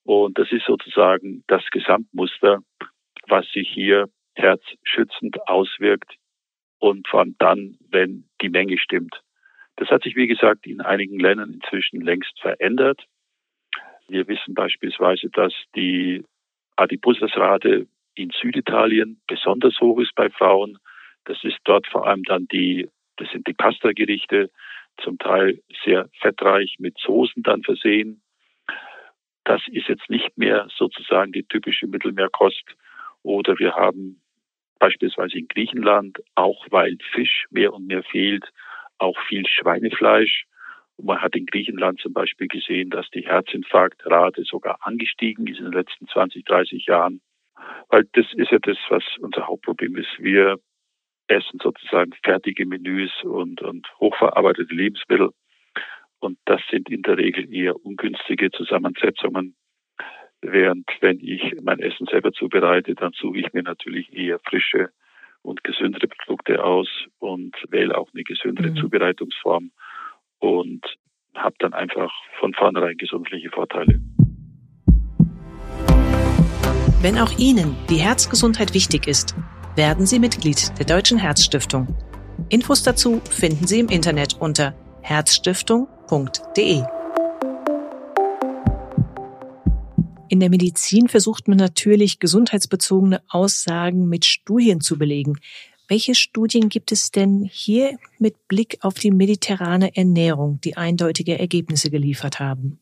Und 0.03 0.37
das 0.37 0.51
ist 0.51 0.65
sozusagen 0.65 1.43
das 1.47 1.63
Gesamtmuster, 1.71 2.59
was 3.27 3.49
sich 3.51 3.69
hier 3.69 4.09
herzschützend 4.35 5.47
auswirkt 5.47 6.15
und 6.81 7.07
vor 7.07 7.19
allem 7.21 7.35
dann, 7.37 7.77
wenn 7.89 8.25
die 8.41 8.49
Menge 8.49 8.77
stimmt. 8.77 9.21
Das 9.77 9.89
hat 9.89 10.03
sich, 10.03 10.15
wie 10.15 10.27
gesagt, 10.27 10.65
in 10.65 10.81
einigen 10.81 11.19
Ländern 11.19 11.53
inzwischen 11.53 12.01
längst 12.01 12.39
verändert. 12.41 13.05
Wir 14.07 14.27
wissen 14.27 14.55
beispielsweise, 14.55 15.29
dass 15.29 15.53
die 15.75 16.25
Adipositasrate 16.75 17.87
in 18.15 18.31
Süditalien 18.31 19.21
besonders 19.27 19.79
hoch 19.79 19.99
ist 19.99 20.13
bei 20.15 20.29
Frauen. 20.31 20.79
Das 21.25 21.37
ist 21.43 21.59
dort 21.65 21.85
vor 21.87 22.07
allem 22.07 22.23
dann 22.23 22.47
die, 22.47 22.89
das 23.17 23.29
sind 23.29 23.47
die 23.47 23.53
Pasta-Gerichte, 23.53 24.49
zum 25.03 25.19
Teil 25.19 25.61
sehr 25.85 26.09
fettreich 26.19 26.77
mit 26.79 26.97
Soßen 26.97 27.43
dann 27.43 27.61
versehen. 27.61 28.21
Das 29.43 29.61
ist 29.67 29.87
jetzt 29.87 30.09
nicht 30.09 30.35
mehr 30.35 30.67
sozusagen 30.75 31.31
die 31.31 31.43
typische 31.43 31.85
Mittelmeerkost. 31.85 32.63
Oder 33.21 33.57
wir 33.59 33.75
haben 33.75 34.21
beispielsweise 34.81 35.37
in 35.37 35.47
Griechenland, 35.47 36.17
auch 36.33 36.65
weil 36.71 36.97
Fisch 37.13 37.45
mehr 37.51 37.71
und 37.71 37.85
mehr 37.85 38.01
fehlt, 38.01 38.51
auch 38.97 39.17
viel 39.27 39.45
Schweinefleisch. 39.47 40.45
Man 40.97 41.21
hat 41.21 41.35
in 41.35 41.45
Griechenland 41.45 41.99
zum 42.01 42.13
Beispiel 42.13 42.47
gesehen, 42.47 42.89
dass 42.89 43.07
die 43.11 43.25
Herzinfarktrate 43.25 44.43
sogar 44.43 44.79
angestiegen 44.81 45.45
ist 45.45 45.59
in 45.59 45.65
den 45.65 45.73
letzten 45.73 46.07
20, 46.07 46.45
30 46.45 46.85
Jahren. 46.87 47.21
Weil 47.89 48.05
das 48.13 48.25
ist 48.33 48.51
ja 48.51 48.57
das, 48.59 48.77
was 48.89 49.03
unser 49.19 49.47
Hauptproblem 49.47 49.97
ist. 49.97 50.17
Wir 50.17 50.57
essen 51.27 51.59
sozusagen 51.61 52.13
fertige 52.23 52.65
Menüs 52.65 53.11
und, 53.23 53.61
und 53.61 53.87
hochverarbeitete 53.99 54.73
Lebensmittel. 54.73 55.29
Und 56.19 56.39
das 56.45 56.61
sind 56.71 56.89
in 56.89 57.03
der 57.03 57.17
Regel 57.17 57.53
eher 57.53 57.75
ungünstige 57.85 58.49
Zusammensetzungen. 58.49 59.55
Während 60.41 60.87
wenn 61.01 61.19
ich 61.19 61.53
mein 61.61 61.79
Essen 61.79 62.07
selber 62.07 62.33
zubereite, 62.33 62.95
dann 62.95 63.11
suche 63.13 63.39
ich 63.39 63.53
mir 63.53 63.61
natürlich 63.61 64.11
eher 64.11 64.39
frische 64.39 64.89
und 65.43 65.63
gesündere 65.63 66.07
Produkte 66.07 66.63
aus 66.63 66.87
und 67.19 67.55
wähle 67.69 67.97
auch 67.97 68.09
eine 68.13 68.23
gesündere 68.23 68.71
mhm. 68.71 68.75
Zubereitungsform 68.75 69.71
und 70.39 70.81
habe 71.35 71.55
dann 71.59 71.73
einfach 71.73 72.11
von 72.39 72.53
vornherein 72.53 72.97
gesundliche 72.97 73.49
Vorteile. 73.49 74.01
Wenn 77.01 77.17
auch 77.17 77.37
Ihnen 77.39 77.75
die 77.89 77.97
Herzgesundheit 77.97 78.73
wichtig 78.73 79.07
ist, 79.07 79.35
werden 79.75 80.05
Sie 80.05 80.19
Mitglied 80.19 80.71
der 80.77 80.85
Deutschen 80.85 81.17
Herzstiftung. 81.17 81.87
Infos 82.49 82.83
dazu 82.83 83.21
finden 83.29 83.65
Sie 83.65 83.79
im 83.79 83.87
Internet 83.87 84.35
unter 84.39 84.75
herzstiftung.de. 85.01 87.00
In 90.31 90.39
der 90.39 90.49
Medizin 90.49 91.09
versucht 91.09 91.49
man 91.49 91.57
natürlich 91.57 92.19
gesundheitsbezogene 92.19 93.19
Aussagen 93.27 94.07
mit 94.07 94.23
Studien 94.23 94.79
zu 94.79 94.97
belegen. 94.97 95.35
Welche 95.89 96.15
Studien 96.15 96.69
gibt 96.69 96.93
es 96.93 97.11
denn 97.11 97.43
hier 97.51 97.97
mit 98.17 98.47
Blick 98.47 98.77
auf 98.79 98.93
die 98.93 99.11
mediterrane 99.11 99.93
Ernährung, 99.93 100.61
die 100.63 100.77
eindeutige 100.77 101.37
Ergebnisse 101.37 101.91
geliefert 101.91 102.39
haben? 102.39 102.79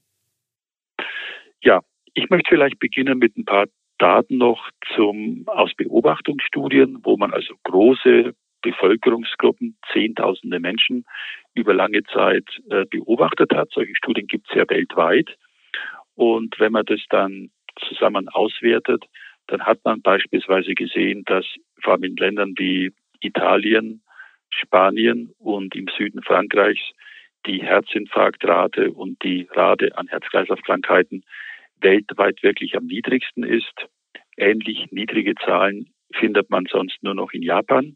Ja, 1.63 1.81
ich 2.13 2.29
möchte 2.29 2.49
vielleicht 2.49 2.77
beginnen 2.77 3.17
mit 3.17 3.35
ein 3.35 3.45
paar 3.45 3.65
Daten 3.97 4.37
noch 4.37 4.69
zum, 4.95 5.45
aus 5.47 5.73
Beobachtungsstudien, 5.75 6.99
wo 7.01 7.17
man 7.17 7.33
also 7.33 7.55
große 7.63 8.35
Bevölkerungsgruppen, 8.61 9.75
Zehntausende 9.91 10.59
Menschen 10.59 11.03
über 11.55 11.73
lange 11.73 12.03
Zeit 12.13 12.45
äh, 12.69 12.85
beobachtet 12.85 13.51
hat. 13.55 13.69
Solche 13.71 13.95
Studien 13.95 14.27
gibt 14.27 14.47
es 14.51 14.55
ja 14.55 14.69
weltweit. 14.69 15.35
Und 16.19 16.59
wenn 16.59 16.73
man 16.73 16.83
das 16.85 16.99
dann 17.09 17.49
zusammen 17.87 18.27
auswertet, 18.27 19.05
dann 19.47 19.65
hat 19.65 19.79
man 19.85 20.01
beispielsweise 20.01 20.75
gesehen, 20.75 21.23
dass 21.25 21.45
vor 21.81 21.93
allem 21.93 22.03
in 22.03 22.17
Ländern 22.17 22.55
wie 22.57 22.91
Italien, 23.21 24.01
Spanien 24.49 25.33
und 25.39 25.77
im 25.77 25.87
Süden 25.97 26.21
Frankreichs 26.21 26.91
die 27.45 27.63
Herzinfarktrate 27.63 28.91
und 28.91 29.23
die 29.23 29.47
Rate 29.51 29.97
an 29.97 30.07
Herz-Kreislauf-Krankheiten 30.07 31.23
weltweit 31.79 32.43
wirklich 32.43 32.75
am 32.75 32.87
niedrigsten 32.87 33.45
ist. 33.45 33.87
Ähnlich 34.35 34.91
niedrige 34.91 35.35
Zahlen 35.35 35.93
findet 36.11 36.49
man 36.49 36.65
sonst 36.65 37.01
nur 37.01 37.13
noch 37.15 37.31
in 37.31 37.43
Japan. 37.43 37.95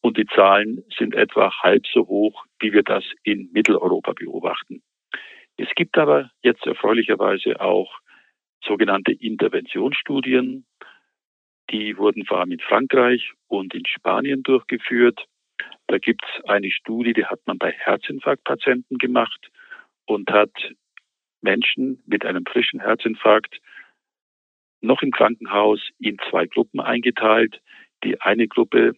Und 0.00 0.16
die 0.16 0.26
Zahlen 0.26 0.82
sind 0.98 1.14
etwa 1.14 1.52
halb 1.62 1.86
so 1.86 2.08
hoch, 2.08 2.44
wie 2.58 2.72
wir 2.72 2.82
das 2.82 3.04
in 3.22 3.52
Mitteleuropa 3.52 4.14
beobachten. 4.14 4.82
Es 5.56 5.68
gibt 5.74 5.98
aber 5.98 6.30
jetzt 6.42 6.66
erfreulicherweise 6.66 7.60
auch 7.60 7.98
sogenannte 8.64 9.12
Interventionsstudien. 9.12 10.66
Die 11.70 11.96
wurden 11.96 12.24
vor 12.24 12.40
allem 12.40 12.52
in 12.52 12.60
Frankreich 12.60 13.32
und 13.48 13.74
in 13.74 13.86
Spanien 13.86 14.42
durchgeführt. 14.42 15.26
Da 15.86 15.98
gibt 15.98 16.22
es 16.24 16.44
eine 16.44 16.70
Studie, 16.70 17.12
die 17.12 17.26
hat 17.26 17.40
man 17.46 17.58
bei 17.58 17.72
Herzinfarktpatienten 17.72 18.98
gemacht 18.98 19.50
und 20.06 20.30
hat 20.30 20.52
Menschen 21.40 22.02
mit 22.06 22.24
einem 22.24 22.44
frischen 22.46 22.80
Herzinfarkt 22.80 23.60
noch 24.80 25.02
im 25.02 25.12
Krankenhaus 25.12 25.80
in 25.98 26.18
zwei 26.30 26.46
Gruppen 26.46 26.80
eingeteilt. 26.80 27.60
Die 28.04 28.20
eine 28.20 28.48
Gruppe 28.48 28.94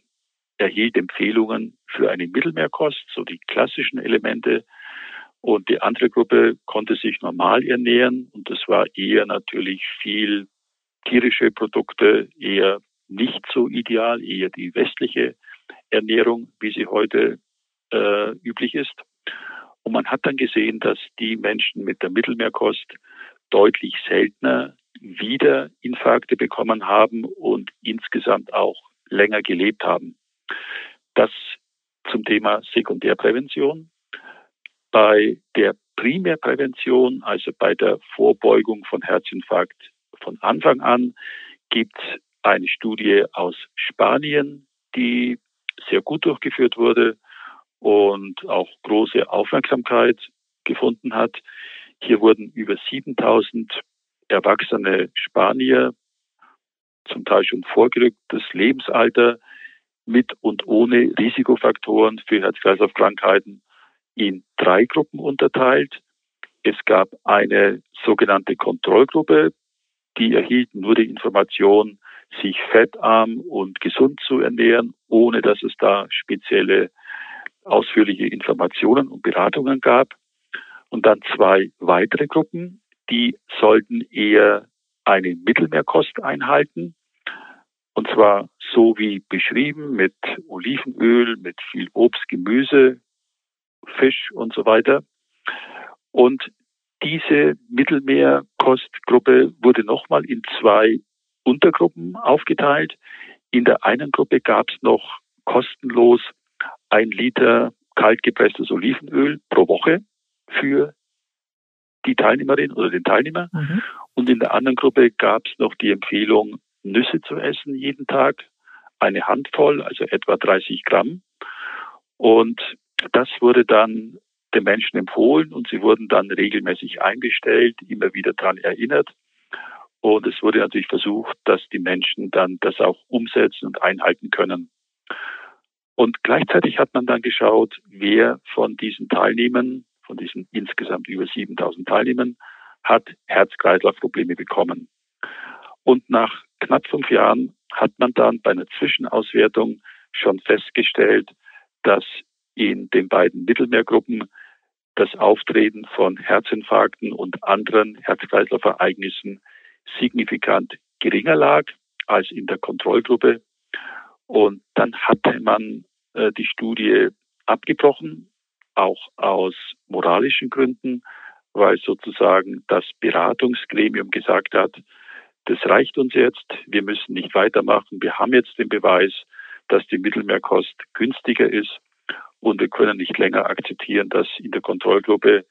erhielt 0.59 0.97
Empfehlungen 0.97 1.77
für 1.87 2.11
eine 2.11 2.27
Mittelmeerkost, 2.27 3.05
so 3.13 3.25
die 3.25 3.39
klassischen 3.39 3.99
Elemente. 3.99 4.65
Und 5.45 5.69
die 5.69 5.83
andere 5.83 6.09
Gruppe 6.09 6.57
konnte 6.65 6.97
sich 6.97 7.21
normal 7.21 7.63
ernähren. 7.65 8.31
Und 8.33 8.49
das 8.49 8.61
war 8.67 8.87
eher 8.95 9.27
natürlich 9.27 9.85
viel 10.01 10.49
tierische 11.05 11.51
Produkte, 11.51 12.31
eher 12.39 12.79
nicht 13.09 13.45
so 13.53 13.69
ideal, 13.69 14.25
eher 14.25 14.49
die 14.49 14.75
westliche 14.75 15.35
Ernährung, 15.91 16.51
wie 16.61 16.73
sie 16.73 16.87
heute 16.87 17.41
äh, 17.93 18.31
üblich 18.43 18.75
ist. 18.75 18.95
Und 19.83 19.93
man 19.93 20.07
hat 20.07 20.21
dann 20.23 20.39
gesehen, 20.39 20.81
dass 20.81 20.99
die 21.19 21.37
Menschen 21.37 21.85
mit 21.85 22.01
der 22.01 22.09
Mittelmeerkost 22.09 22.95
deutlich 23.51 23.97
seltener 24.09 24.75
wieder 25.03 25.69
Infarkte 25.83 26.37
bekommen 26.39 26.87
haben 26.87 27.27
und 27.27 27.71
insgesamt 27.83 28.55
auch 28.55 28.81
länger 29.11 29.43
gelebt 29.43 29.85
haben. 29.85 30.17
Das 31.13 31.31
zum 32.11 32.25
Thema 32.25 32.63
Sekundärprävention. 32.73 33.91
Bei 34.95 35.39
der 35.57 35.75
Primärprävention, 35.97 37.25
also 37.25 37.51
bei 37.59 37.75
der 37.75 37.99
Vorbeugung 38.15 38.85
von 38.85 39.03
Herzinfarkt 39.03 39.91
von 40.23 40.39
Anfang 40.41 40.81
an, 40.83 41.17
gibt 41.69 41.99
es 41.99 42.21
eine 42.43 42.69
Studie 42.69 43.25
aus 43.33 43.57
Spanien, 43.75 44.69
die 44.95 45.41
sehr 45.91 46.01
gut 46.01 46.25
durchgeführt 46.25 46.77
wurde 46.77 47.17
und 47.81 48.49
auch 48.49 48.69
große 48.85 49.29
Aufmerksamkeit 49.29 50.21
gefunden 50.63 51.13
hat. 51.13 51.41
Hier 52.01 52.21
wurden 52.21 52.53
über 52.53 52.77
7000 52.89 53.81
erwachsene 54.29 55.11
Spanier, 55.15 55.93
zum 57.09 57.25
Teil 57.25 57.43
schon 57.43 57.65
vorgerücktes 57.65 58.45
Lebensalter, 58.53 59.41
mit 60.07 60.35
und 60.41 60.69
ohne 60.69 61.13
Risikofaktoren 61.19 62.21
für 62.29 62.43
Herz-Kreislauf-Krankheiten 62.43 63.61
in 64.15 64.45
drei 64.57 64.85
Gruppen 64.85 65.19
unterteilt. 65.19 66.01
Es 66.63 66.77
gab 66.85 67.09
eine 67.25 67.83
sogenannte 68.05 68.57
Kontrollgruppe, 68.57 69.53
die 70.19 70.35
erhielten 70.35 70.81
nur 70.81 70.95
die 70.95 71.09
Information, 71.09 71.99
sich 72.43 72.57
fettarm 72.71 73.41
und 73.41 73.81
gesund 73.81 74.21
zu 74.27 74.41
ernähren, 74.41 74.95
ohne 75.09 75.41
dass 75.43 75.63
es 75.63 75.73
da 75.79 76.07
spezielle 76.09 76.91
ausführliche 77.65 78.27
Informationen 78.27 79.09
und 79.09 79.23
Beratungen 79.23 79.81
gab. 79.81 80.15
Und 80.89 81.07
dann 81.07 81.21
zwei 81.35 81.71
weitere 81.79 82.27
Gruppen, 82.27 82.81
die 83.11 83.37
sollten 83.61 84.03
eher 84.11 84.67
eine 85.05 85.35
Mittelmeerkost 85.35 86.23
einhalten. 86.23 86.95
Und 87.95 88.09
zwar 88.09 88.49
so 88.73 88.95
wie 88.97 89.21
beschrieben 89.29 89.93
mit 89.93 90.15
Olivenöl, 90.49 91.37
mit 91.37 91.57
viel 91.71 91.89
Obst, 91.93 92.27
Gemüse, 92.29 93.01
Fisch 93.99 94.31
und 94.33 94.53
so 94.55 94.65
weiter. 94.67 95.03
Und 96.11 96.51
diese 97.03 97.55
Mittelmeerkostgruppe 97.69 99.53
wurde 99.61 99.85
nochmal 99.85 100.25
in 100.25 100.43
zwei 100.61 101.01
Untergruppen 101.45 102.17
aufgeteilt. 102.17 102.95
In 103.51 103.65
der 103.65 103.85
einen 103.85 104.11
Gruppe 104.11 104.41
gab 104.41 104.71
es 104.71 104.77
noch 104.83 105.19
kostenlos 105.45 106.21
ein 106.89 107.11
Liter 107.11 107.73
kaltgepresstes 107.95 108.71
Olivenöl 108.71 109.41
pro 109.51 109.69
Woche 109.69 110.01
für 110.49 110.95
die 112.07 112.15
Teilnehmerin 112.15 112.73
oder 112.73 112.91
den 112.91 113.05
Teilnehmer. 113.05 113.49
Mhm. 113.53 113.83
Und 114.15 114.31
in 114.31 114.39
der 114.39 114.55
anderen 114.55 114.77
Gruppe 114.77 115.11
gab 115.11 115.47
es 115.47 115.53
noch 115.59 115.75
die 115.75 115.91
Empfehlung, 115.91 116.59
Nüsse 116.83 117.21
zu 117.23 117.37
essen 117.37 117.75
jeden 117.75 118.07
Tag, 118.07 118.45
eine 118.99 119.27
Handvoll, 119.27 119.83
also 119.83 120.05
etwa 120.05 120.37
30 120.37 120.85
Gramm. 120.85 121.23
Und 122.17 122.61
das 123.13 123.29
wurde 123.41 123.65
dann 123.65 124.19
den 124.55 124.65
Menschen 124.65 124.99
empfohlen 124.99 125.53
und 125.53 125.69
sie 125.69 125.83
wurden 125.83 126.09
dann 126.09 126.31
regelmäßig 126.31 127.03
eingestellt, 127.03 127.77
immer 127.89 128.15
wieder 128.15 128.33
daran 128.35 128.59
erinnert. 128.59 129.11
Und 130.01 130.27
es 130.27 130.43
wurde 130.43 130.59
natürlich 130.59 130.87
versucht, 130.87 131.37
dass 131.45 131.61
die 131.73 131.79
Menschen 131.79 132.31
dann 132.31 132.59
das 132.61 132.79
auch 132.79 132.99
umsetzen 133.09 133.67
und 133.67 133.83
einhalten 133.83 134.31
können. 134.31 134.71
Und 135.97 136.23
gleichzeitig 136.23 136.79
hat 136.79 136.93
man 136.93 137.07
dann 137.07 137.23
geschaut, 137.23 137.81
wer 137.87 138.41
von 138.53 138.77
diesen 138.77 139.09
Teilnehmern, 139.09 139.85
von 140.03 140.17
diesen 140.17 140.49
insgesamt 140.53 141.09
über 141.09 141.27
7000 141.27 141.87
Teilnehmern, 141.87 142.37
hat 142.83 143.09
Herz-Kreislauf-Probleme 143.27 144.35
bekommen. 144.35 144.89
Und 145.85 146.09
nach 146.11 146.45
knapp 146.61 146.87
fünf 146.89 147.11
Jahren 147.11 147.55
hat 147.73 147.93
man 147.99 148.13
dann 148.13 148.41
bei 148.41 148.51
einer 148.51 148.67
Zwischenauswertung 148.79 149.81
schon 150.13 150.39
festgestellt, 150.41 151.31
dass 151.83 152.05
in 152.55 152.89
den 152.91 153.09
beiden 153.09 153.45
Mittelmeergruppen 153.45 154.25
das 154.95 155.15
Auftreten 155.17 155.85
von 155.95 156.17
Herzinfarkten 156.17 157.13
und 157.13 157.43
anderen 157.43 157.99
Herz-Kreislauf-Ereignissen 158.03 159.41
signifikant 159.99 160.75
geringer 161.01 161.35
lag 161.35 161.65
als 162.07 162.31
in 162.31 162.47
der 162.47 162.59
Kontrollgruppe. 162.59 163.43
Und 164.27 164.63
dann 164.75 164.95
hatte 164.95 165.41
man 165.41 165.85
äh, 166.15 166.31
die 166.33 166.47
Studie 166.47 167.09
abgebrochen, 167.47 168.31
auch 168.75 169.09
aus 169.17 169.55
moralischen 169.89 170.49
Gründen, 170.49 171.03
weil 171.53 171.77
sozusagen 171.79 172.65
das 172.69 172.85
Beratungsgremium 173.01 174.11
gesagt 174.11 174.55
hat, 174.55 174.75
das 175.47 175.59
reicht 175.67 175.99
uns 175.99 176.15
jetzt, 176.15 176.47
wir 176.67 176.83
müssen 176.83 177.13
nicht 177.13 177.35
weitermachen, 177.35 178.01
wir 178.01 178.19
haben 178.19 178.33
jetzt 178.33 178.57
den 178.59 178.69
Beweis, 178.69 179.13
dass 179.69 179.87
die 179.89 179.99
Mittelmeerkost 179.99 180.75
günstiger 180.95 181.51
ist 181.51 181.81
und 182.45 182.61
wir 182.61 182.69
können 182.69 182.99
nicht 182.99 183.17
länger 183.17 183.47
akzeptieren, 183.47 184.11
dass 184.11 184.27
in 184.39 184.51
der 184.51 184.61
Kontrollgruppe 184.61 185.47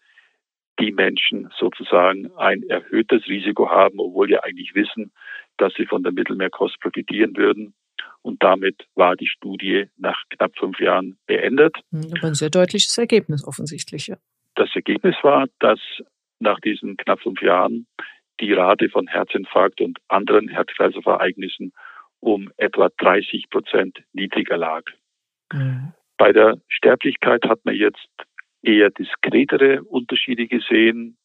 die 0.80 0.92
Menschen 0.92 1.50
sozusagen 1.58 2.32
ein 2.38 2.62
erhöhtes 2.70 3.28
Risiko 3.28 3.70
haben, 3.70 4.00
obwohl 4.00 4.28
wir 4.28 4.44
eigentlich 4.44 4.76
wissen, 4.76 5.12
dass 5.58 5.74
sie 5.74 5.88
von 5.88 6.04
der 6.04 6.12
Mittelmeerkost 6.12 6.80
profitieren 6.80 7.36
würden. 7.36 7.74
Und 8.22 8.44
damit 8.44 8.86
war 8.94 9.16
die 9.16 9.28
Studie 9.28 9.88
nach 9.98 10.22
knapp 10.30 10.56
fünf 10.56 10.80
Jahren 10.80 11.18
beendet. 11.26 11.76
Hm, 11.92 12.14
aber 12.16 12.28
ein 12.28 12.36
sehr 12.36 12.52
deutliches 12.52 12.96
Ergebnis 12.98 13.44
offensichtlich. 13.46 14.08
Ja. 14.08 14.18
Das 14.54 14.70
Ergebnis 14.76 15.16
war, 15.24 15.48
dass 15.60 15.80
nach 16.40 16.60
diesen 16.60 16.96
knapp 16.98 17.22
fünf 17.22 17.42
Jahren 17.42 17.88
die 18.40 18.54
Rate 18.54 18.90
von 18.90 19.08
Herzinfarkt 19.08 19.82
und 19.82 19.98
anderen 20.10 20.48
Herz-Kreislauf-Ereignissen 20.48 21.74
um 22.20 22.52
etwa 22.58 22.90
30 23.00 23.50
Prozent 23.50 24.04
niedriger 24.14 24.58
lag. 24.58 24.84
Mhm. 25.52 25.94
Bei 26.18 26.32
der 26.32 26.58
Sterblichkeit 26.68 27.44
hat 27.46 27.66
man 27.66 27.76
jetzt 27.76 28.08
eher 28.62 28.90
diskretere 28.92 29.84
Unterschiede 29.84 30.48
gesehen. 30.48 31.18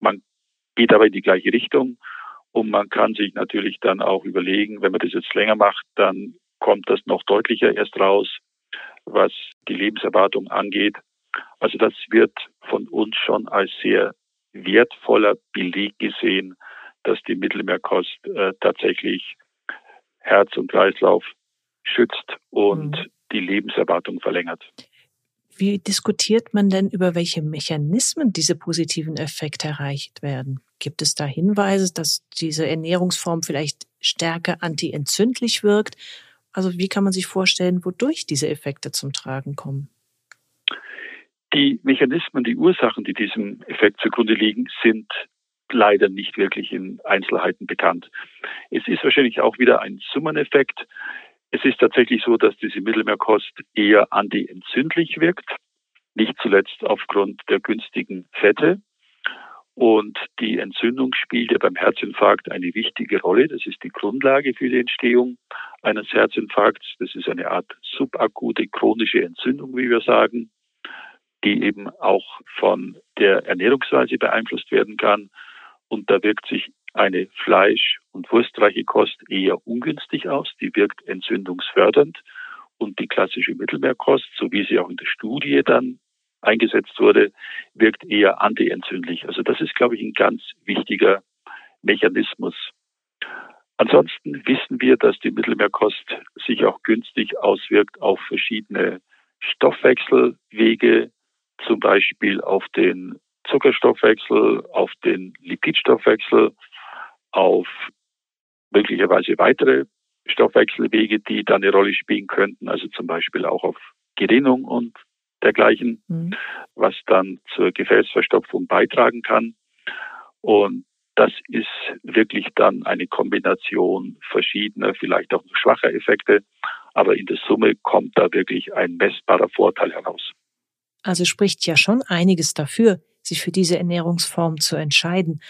Man 0.00 0.22
geht 0.74 0.92
aber 0.92 1.06
in 1.06 1.12
die 1.12 1.22
gleiche 1.22 1.52
Richtung 1.52 1.98
und 2.52 2.70
man 2.70 2.88
kann 2.88 3.14
sich 3.14 3.34
natürlich 3.34 3.78
dann 3.80 4.00
auch 4.00 4.24
überlegen, 4.24 4.82
wenn 4.82 4.92
man 4.92 5.00
das 5.00 5.12
jetzt 5.12 5.34
länger 5.34 5.56
macht, 5.56 5.84
dann 5.94 6.34
kommt 6.58 6.88
das 6.88 7.00
noch 7.06 7.22
deutlicher 7.24 7.74
erst 7.74 7.98
raus, 7.98 8.28
was 9.04 9.32
die 9.68 9.74
Lebenserwartung 9.74 10.48
angeht. 10.48 10.96
Also 11.60 11.78
das 11.78 11.94
wird 12.10 12.32
von 12.68 12.88
uns 12.88 13.16
schon 13.16 13.48
als 13.48 13.70
sehr 13.82 14.14
wertvoller 14.52 15.34
Beleg 15.52 15.98
gesehen, 15.98 16.56
dass 17.04 17.20
die 17.22 17.34
Mittelmeerkost 17.34 18.26
äh, 18.26 18.52
tatsächlich 18.60 19.36
Herz 20.20 20.56
und 20.56 20.70
Kreislauf 20.70 21.24
schützt 21.84 22.36
und 22.50 22.96
mhm. 22.96 23.10
Die 23.32 23.40
Lebenserwartung 23.40 24.20
verlängert. 24.20 24.62
Wie 25.56 25.78
diskutiert 25.78 26.54
man 26.54 26.70
denn 26.70 26.88
über 26.88 27.14
welche 27.14 27.42
Mechanismen 27.42 28.32
diese 28.32 28.56
positiven 28.56 29.16
Effekte 29.16 29.68
erreicht 29.68 30.22
werden? 30.22 30.60
Gibt 30.78 31.02
es 31.02 31.14
da 31.14 31.24
Hinweise, 31.24 31.92
dass 31.92 32.26
diese 32.40 32.66
Ernährungsform 32.66 33.42
vielleicht 33.42 33.86
stärker 34.00 34.56
antientzündlich 34.62 35.62
wirkt? 35.62 35.96
Also 36.52 36.78
wie 36.78 36.88
kann 36.88 37.04
man 37.04 37.12
sich 37.12 37.26
vorstellen, 37.26 37.84
wodurch 37.84 38.26
diese 38.26 38.48
Effekte 38.48 38.92
zum 38.92 39.12
Tragen 39.12 39.54
kommen? 39.54 39.88
Die 41.54 41.80
Mechanismen, 41.82 42.44
die 42.44 42.56
Ursachen, 42.56 43.04
die 43.04 43.12
diesem 43.12 43.62
Effekt 43.66 44.00
zugrunde 44.00 44.34
liegen, 44.34 44.68
sind 44.82 45.06
leider 45.70 46.08
nicht 46.08 46.36
wirklich 46.38 46.72
in 46.72 46.98
Einzelheiten 47.04 47.66
bekannt. 47.66 48.10
Es 48.70 48.86
ist 48.86 49.04
wahrscheinlich 49.04 49.40
auch 49.40 49.58
wieder 49.58 49.80
ein 49.80 50.00
Summeneffekt. 50.12 50.86
Es 51.52 51.62
ist 51.66 51.78
tatsächlich 51.78 52.22
so, 52.24 52.38
dass 52.38 52.56
diese 52.56 52.80
Mittelmeerkost 52.80 53.52
eher 53.74 54.10
antientzündlich 54.10 55.20
wirkt, 55.20 55.54
nicht 56.14 56.34
zuletzt 56.40 56.82
aufgrund 56.82 57.42
der 57.50 57.60
günstigen 57.60 58.26
Fette. 58.32 58.80
Und 59.74 60.18
die 60.40 60.58
Entzündung 60.58 61.14
spielt 61.14 61.52
ja 61.52 61.58
beim 61.58 61.76
Herzinfarkt 61.76 62.50
eine 62.50 62.74
wichtige 62.74 63.20
Rolle. 63.20 63.48
Das 63.48 63.66
ist 63.66 63.82
die 63.82 63.90
Grundlage 63.90 64.54
für 64.54 64.68
die 64.68 64.80
Entstehung 64.80 65.36
eines 65.82 66.10
Herzinfarkts. 66.12 66.94
Das 66.98 67.14
ist 67.14 67.28
eine 67.28 67.50
Art 67.50 67.70
subakute 67.82 68.66
chronische 68.68 69.22
Entzündung, 69.22 69.76
wie 69.76 69.90
wir 69.90 70.00
sagen, 70.00 70.50
die 71.44 71.62
eben 71.62 71.88
auch 71.88 72.40
von 72.58 72.96
der 73.18 73.46
Ernährungsweise 73.46 74.16
beeinflusst 74.16 74.70
werden 74.70 74.96
kann. 74.96 75.28
Und 75.88 76.10
da 76.10 76.22
wirkt 76.22 76.46
sich 76.46 76.70
eine 76.94 77.26
Fleisch- 77.44 78.00
und 78.12 78.30
wurstreiche 78.30 78.84
Kost 78.84 79.22
eher 79.28 79.66
ungünstig 79.66 80.28
aus. 80.28 80.52
Die 80.60 80.74
wirkt 80.74 81.06
entzündungsfördernd. 81.06 82.20
Und 82.78 82.98
die 82.98 83.06
klassische 83.06 83.54
Mittelmeerkost, 83.54 84.28
so 84.36 84.50
wie 84.50 84.64
sie 84.64 84.78
auch 84.78 84.90
in 84.90 84.96
der 84.96 85.06
Studie 85.06 85.62
dann 85.64 86.00
eingesetzt 86.40 86.98
wurde, 86.98 87.32
wirkt 87.74 88.04
eher 88.04 88.42
antientzündlich. 88.42 89.26
Also 89.26 89.42
das 89.42 89.60
ist, 89.60 89.74
glaube 89.76 89.94
ich, 89.94 90.02
ein 90.02 90.12
ganz 90.14 90.42
wichtiger 90.64 91.22
Mechanismus. 91.82 92.54
Ansonsten 93.76 94.46
wissen 94.46 94.80
wir, 94.80 94.96
dass 94.96 95.18
die 95.20 95.30
Mittelmeerkost 95.30 96.04
sich 96.46 96.64
auch 96.64 96.82
günstig 96.82 97.38
auswirkt 97.38 98.00
auf 98.02 98.20
verschiedene 98.28 99.00
Stoffwechselwege, 99.40 101.10
zum 101.66 101.80
Beispiel 101.80 102.40
auf 102.40 102.64
den 102.76 103.18
Zuckerstoffwechsel, 103.48 104.64
auf 104.72 104.92
den 105.04 105.34
Lipidstoffwechsel, 105.40 106.52
auf 107.32 107.66
möglicherweise 108.70 109.34
weitere 109.38 109.84
Stoffwechselwege, 110.26 111.20
die 111.20 111.44
da 111.44 111.56
eine 111.56 111.70
Rolle 111.70 111.94
spielen 111.94 112.26
könnten, 112.26 112.68
also 112.68 112.86
zum 112.88 113.06
Beispiel 113.06 113.44
auch 113.44 113.64
auf 113.64 113.76
Gerinnung 114.16 114.64
und 114.64 114.96
dergleichen, 115.42 116.02
mhm. 116.08 116.34
was 116.74 116.94
dann 117.06 117.40
zur 117.54 117.72
Gefäßverstopfung 117.72 118.66
beitragen 118.66 119.22
kann. 119.22 119.54
Und 120.40 120.84
das 121.14 121.32
ist 121.48 121.66
wirklich 122.02 122.46
dann 122.54 122.84
eine 122.84 123.06
Kombination 123.06 124.18
verschiedener, 124.30 124.94
vielleicht 124.94 125.34
auch 125.34 125.44
schwacher 125.52 125.92
Effekte, 125.92 126.42
aber 126.94 127.16
in 127.16 127.26
der 127.26 127.38
Summe 127.46 127.74
kommt 127.82 128.16
da 128.16 128.32
wirklich 128.32 128.72
ein 128.74 128.96
messbarer 128.96 129.48
Vorteil 129.48 129.92
heraus. 129.92 130.32
Also 131.02 131.24
spricht 131.24 131.66
ja 131.66 131.76
schon 131.76 132.02
einiges 132.02 132.54
dafür, 132.54 133.00
sich 133.22 133.42
für 133.42 133.50
diese 133.50 133.76
Ernährungsform 133.76 134.58
zu 134.58 134.76
entscheiden. 134.76 135.40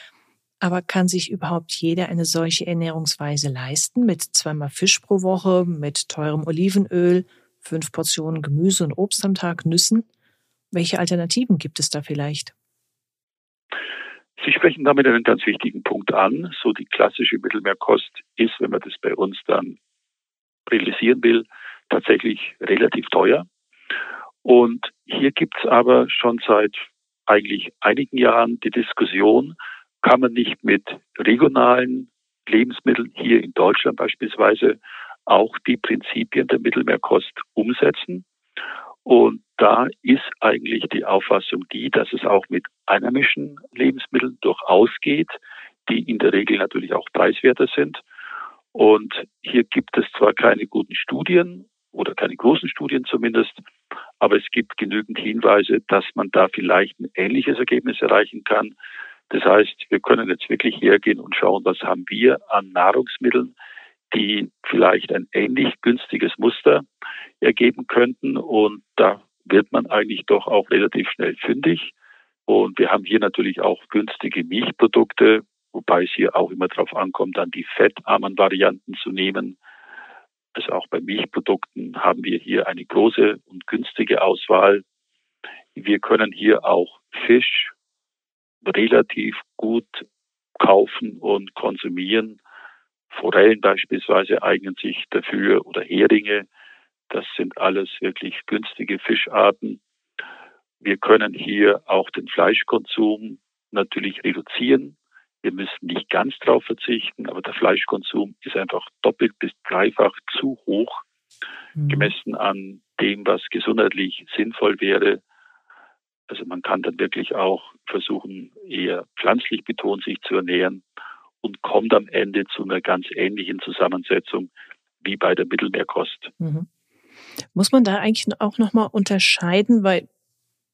Aber 0.62 0.80
kann 0.80 1.08
sich 1.08 1.28
überhaupt 1.28 1.72
jeder 1.72 2.08
eine 2.08 2.24
solche 2.24 2.68
Ernährungsweise 2.68 3.52
leisten 3.52 4.06
mit 4.06 4.22
zweimal 4.22 4.68
Fisch 4.68 5.00
pro 5.00 5.22
Woche, 5.22 5.64
mit 5.66 6.08
teurem 6.08 6.46
Olivenöl, 6.46 7.26
fünf 7.58 7.90
Portionen 7.90 8.42
Gemüse 8.42 8.84
und 8.84 8.92
Obst 8.92 9.24
am 9.24 9.34
Tag, 9.34 9.66
Nüssen? 9.66 10.08
Welche 10.70 11.00
Alternativen 11.00 11.58
gibt 11.58 11.80
es 11.80 11.90
da 11.90 12.02
vielleicht? 12.02 12.54
Sie 14.44 14.52
sprechen 14.52 14.84
damit 14.84 15.04
einen 15.08 15.24
ganz 15.24 15.44
wichtigen 15.46 15.82
Punkt 15.82 16.14
an. 16.14 16.54
So 16.62 16.72
die 16.72 16.86
klassische 16.86 17.38
Mittelmeerkost 17.38 18.12
ist, 18.36 18.54
wenn 18.60 18.70
man 18.70 18.82
das 18.82 18.94
bei 19.02 19.16
uns 19.16 19.40
dann 19.48 19.78
realisieren 20.70 21.24
will, 21.24 21.44
tatsächlich 21.90 22.54
relativ 22.60 23.06
teuer. 23.10 23.46
Und 24.42 24.92
hier 25.06 25.32
gibt 25.32 25.56
es 25.58 25.68
aber 25.68 26.08
schon 26.08 26.38
seit 26.46 26.76
eigentlich 27.26 27.72
einigen 27.80 28.16
Jahren 28.16 28.60
die 28.60 28.70
Diskussion, 28.70 29.56
kann 30.02 30.20
man 30.20 30.32
nicht 30.32 30.62
mit 30.62 30.84
regionalen 31.18 32.10
Lebensmitteln 32.48 33.12
hier 33.14 33.42
in 33.42 33.52
Deutschland 33.54 33.96
beispielsweise 33.96 34.80
auch 35.24 35.56
die 35.66 35.76
Prinzipien 35.76 36.48
der 36.48 36.58
Mittelmeerkost 36.58 37.32
umsetzen. 37.54 38.24
Und 39.04 39.42
da 39.56 39.86
ist 40.02 40.28
eigentlich 40.40 40.84
die 40.92 41.04
Auffassung 41.04 41.64
die, 41.72 41.90
dass 41.90 42.12
es 42.12 42.24
auch 42.24 42.44
mit 42.48 42.66
einheimischen 42.86 43.56
Lebensmitteln 43.72 44.38
durchaus 44.40 44.90
geht, 45.00 45.30
die 45.88 46.02
in 46.02 46.18
der 46.18 46.32
Regel 46.32 46.58
natürlich 46.58 46.92
auch 46.92 47.06
preiswerter 47.12 47.66
sind. 47.74 48.00
Und 48.72 49.14
hier 49.42 49.64
gibt 49.64 49.96
es 49.98 50.06
zwar 50.16 50.32
keine 50.32 50.66
guten 50.66 50.94
Studien 50.94 51.68
oder 51.90 52.14
keine 52.14 52.36
großen 52.36 52.68
Studien 52.68 53.04
zumindest, 53.04 53.52
aber 54.18 54.36
es 54.36 54.46
gibt 54.50 54.78
genügend 54.78 55.18
Hinweise, 55.18 55.80
dass 55.88 56.04
man 56.14 56.30
da 56.30 56.48
vielleicht 56.48 56.98
ein 56.98 57.10
ähnliches 57.14 57.58
Ergebnis 57.58 58.00
erreichen 58.00 58.44
kann. 58.44 58.74
Das 59.32 59.44
heißt, 59.44 59.86
wir 59.88 60.00
können 60.00 60.28
jetzt 60.28 60.50
wirklich 60.50 60.78
hergehen 60.82 61.18
und 61.18 61.34
schauen, 61.34 61.64
was 61.64 61.80
haben 61.80 62.04
wir 62.08 62.38
an 62.50 62.70
Nahrungsmitteln, 62.72 63.54
die 64.14 64.50
vielleicht 64.66 65.10
ein 65.10 65.26
ähnlich 65.32 65.72
günstiges 65.80 66.36
Muster 66.36 66.82
ergeben 67.40 67.86
könnten. 67.86 68.36
Und 68.36 68.82
da 68.96 69.22
wird 69.46 69.72
man 69.72 69.86
eigentlich 69.86 70.24
doch 70.26 70.46
auch 70.46 70.70
relativ 70.70 71.08
schnell 71.08 71.34
fündig. 71.36 71.92
Und 72.44 72.78
wir 72.78 72.90
haben 72.90 73.04
hier 73.04 73.20
natürlich 73.20 73.62
auch 73.62 73.88
günstige 73.88 74.44
Milchprodukte, 74.44 75.40
wobei 75.72 76.04
es 76.04 76.10
hier 76.14 76.36
auch 76.36 76.50
immer 76.50 76.68
darauf 76.68 76.94
ankommt, 76.94 77.38
dann 77.38 77.50
die 77.50 77.64
fettarmen 77.64 78.36
Varianten 78.36 78.92
zu 79.02 79.12
nehmen. 79.12 79.56
Also 80.52 80.72
auch 80.72 80.86
bei 80.88 81.00
Milchprodukten 81.00 81.96
haben 81.96 82.22
wir 82.22 82.38
hier 82.38 82.68
eine 82.68 82.84
große 82.84 83.40
und 83.46 83.66
günstige 83.66 84.20
Auswahl. 84.20 84.82
Wir 85.74 86.00
können 86.00 86.32
hier 86.32 86.66
auch 86.66 87.00
Fisch 87.24 87.72
relativ 88.66 89.36
gut 89.56 89.86
kaufen 90.58 91.18
und 91.18 91.54
konsumieren. 91.54 92.40
Forellen 93.10 93.60
beispielsweise 93.60 94.42
eignen 94.42 94.74
sich 94.80 95.04
dafür 95.10 95.66
oder 95.66 95.82
Heringe. 95.82 96.46
Das 97.08 97.26
sind 97.36 97.58
alles 97.58 97.90
wirklich 98.00 98.40
günstige 98.46 98.98
Fischarten. 98.98 99.80
Wir 100.80 100.96
können 100.96 101.34
hier 101.34 101.82
auch 101.86 102.10
den 102.10 102.26
Fleischkonsum 102.28 103.38
natürlich 103.70 104.24
reduzieren. 104.24 104.96
Wir 105.42 105.52
müssen 105.52 105.86
nicht 105.86 106.08
ganz 106.08 106.34
darauf 106.40 106.64
verzichten, 106.64 107.28
aber 107.28 107.42
der 107.42 107.54
Fleischkonsum 107.54 108.36
ist 108.42 108.56
einfach 108.56 108.86
doppelt 109.02 109.38
bis 109.38 109.50
dreifach 109.68 110.14
zu 110.38 110.58
hoch, 110.66 111.02
mhm. 111.74 111.88
gemessen 111.88 112.34
an 112.34 112.82
dem, 113.00 113.26
was 113.26 113.42
gesundheitlich 113.50 114.24
sinnvoll 114.36 114.80
wäre. 114.80 115.22
Also 116.28 116.44
man 116.44 116.62
kann 116.62 116.82
dann 116.82 116.98
wirklich 116.98 117.34
auch 117.34 117.62
versuchen, 117.86 118.52
eher 118.66 119.06
pflanzlich 119.18 119.64
betont 119.64 120.04
sich 120.04 120.20
zu 120.22 120.36
ernähren 120.36 120.82
und 121.40 121.62
kommt 121.62 121.92
am 121.92 122.08
Ende 122.08 122.44
zu 122.54 122.62
einer 122.62 122.80
ganz 122.80 123.06
ähnlichen 123.14 123.58
Zusammensetzung 123.60 124.50
wie 125.00 125.16
bei 125.16 125.34
der 125.34 125.46
Mittelmeerkost. 125.46 126.30
Mhm. 126.38 126.68
Muss 127.54 127.72
man 127.72 127.84
da 127.84 127.98
eigentlich 127.98 128.26
auch 128.40 128.58
nochmal 128.58 128.88
unterscheiden, 128.90 129.82
weil 129.82 130.08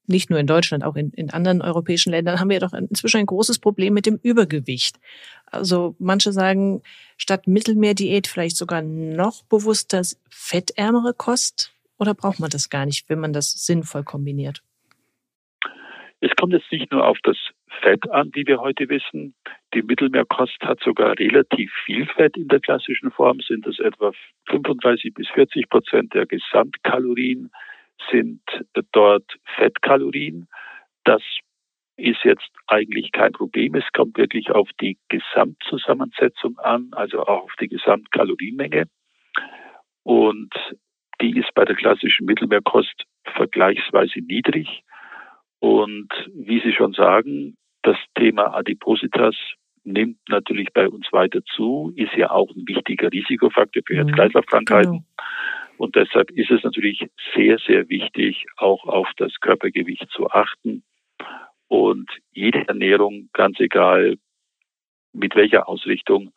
nicht 0.08 0.30
nur 0.30 0.38
in 0.38 0.46
Deutschland, 0.46 0.84
auch 0.84 0.96
in, 0.96 1.10
in 1.10 1.30
anderen 1.30 1.60
europäischen 1.60 2.10
Ländern 2.10 2.40
haben 2.40 2.48
wir 2.48 2.60
doch 2.60 2.72
inzwischen 2.72 3.18
ein 3.18 3.26
großes 3.26 3.58
Problem 3.58 3.92
mit 3.92 4.06
dem 4.06 4.18
Übergewicht. 4.22 4.98
Also 5.46 5.96
manche 5.98 6.32
sagen, 6.32 6.82
statt 7.16 7.46
Mittelmeerdiät 7.46 8.26
vielleicht 8.26 8.56
sogar 8.56 8.80
noch 8.80 9.42
bewusster 9.44 10.02
fettärmere 10.30 11.12
Kost 11.12 11.74
oder 11.98 12.14
braucht 12.14 12.40
man 12.40 12.50
das 12.50 12.70
gar 12.70 12.86
nicht, 12.86 13.08
wenn 13.08 13.20
man 13.20 13.32
das 13.32 13.52
sinnvoll 13.52 14.02
kombiniert? 14.02 14.62
Es 16.20 16.34
kommt 16.34 16.52
jetzt 16.52 16.70
nicht 16.72 16.90
nur 16.90 17.06
auf 17.06 17.18
das 17.22 17.36
Fett 17.80 18.10
an, 18.10 18.30
wie 18.34 18.46
wir 18.46 18.60
heute 18.60 18.88
wissen. 18.88 19.34
Die 19.72 19.82
Mittelmeerkost 19.82 20.60
hat 20.62 20.80
sogar 20.80 21.18
relativ 21.18 21.72
viel 21.84 22.06
Fett 22.06 22.36
in 22.36 22.48
der 22.48 22.60
klassischen 22.60 23.12
Form, 23.12 23.40
sind 23.40 23.66
es 23.66 23.78
etwa 23.78 24.12
35 24.48 25.14
bis 25.14 25.28
40 25.28 25.68
Prozent 25.68 26.14
der 26.14 26.26
Gesamtkalorien 26.26 27.50
sind 28.10 28.40
dort 28.92 29.24
Fettkalorien. 29.56 30.48
Das 31.04 31.22
ist 31.96 32.22
jetzt 32.24 32.48
eigentlich 32.66 33.12
kein 33.12 33.32
Problem. 33.32 33.74
Es 33.74 33.84
kommt 33.92 34.16
wirklich 34.16 34.50
auf 34.50 34.68
die 34.80 34.98
Gesamtzusammensetzung 35.08 36.58
an, 36.58 36.90
also 36.92 37.22
auch 37.22 37.44
auf 37.44 37.54
die 37.60 37.68
Gesamtkalorienmenge. 37.68 38.84
Und 40.04 40.54
die 41.20 41.36
ist 41.36 41.52
bei 41.54 41.64
der 41.64 41.74
klassischen 41.74 42.26
Mittelmeerkost 42.26 43.04
vergleichsweise 43.24 44.20
niedrig. 44.20 44.84
Und 45.60 46.08
wie 46.34 46.60
Sie 46.60 46.72
schon 46.72 46.92
sagen, 46.92 47.56
das 47.82 47.96
Thema 48.14 48.54
Adipositas 48.54 49.34
nimmt 49.84 50.18
natürlich 50.28 50.68
bei 50.72 50.88
uns 50.88 51.10
weiter 51.12 51.42
zu, 51.56 51.92
ist 51.96 52.14
ja 52.14 52.30
auch 52.30 52.50
ein 52.50 52.66
wichtiger 52.66 53.10
Risikofaktor 53.10 53.82
für 53.86 53.94
mhm. 53.94 54.08
Herz-Kreislauf-Krankheiten. 54.08 54.90
Genau. 54.90 55.04
Und 55.78 55.94
deshalb 55.96 56.30
ist 56.32 56.50
es 56.50 56.62
natürlich 56.64 57.06
sehr, 57.34 57.58
sehr 57.58 57.88
wichtig, 57.88 58.46
auch 58.56 58.84
auf 58.84 59.08
das 59.16 59.32
Körpergewicht 59.40 60.10
zu 60.10 60.28
achten. 60.30 60.82
Und 61.68 62.10
jede 62.32 62.66
Ernährung, 62.66 63.28
ganz 63.32 63.60
egal 63.60 64.16
mit 65.12 65.36
welcher 65.36 65.68
Ausrichtung, 65.68 66.32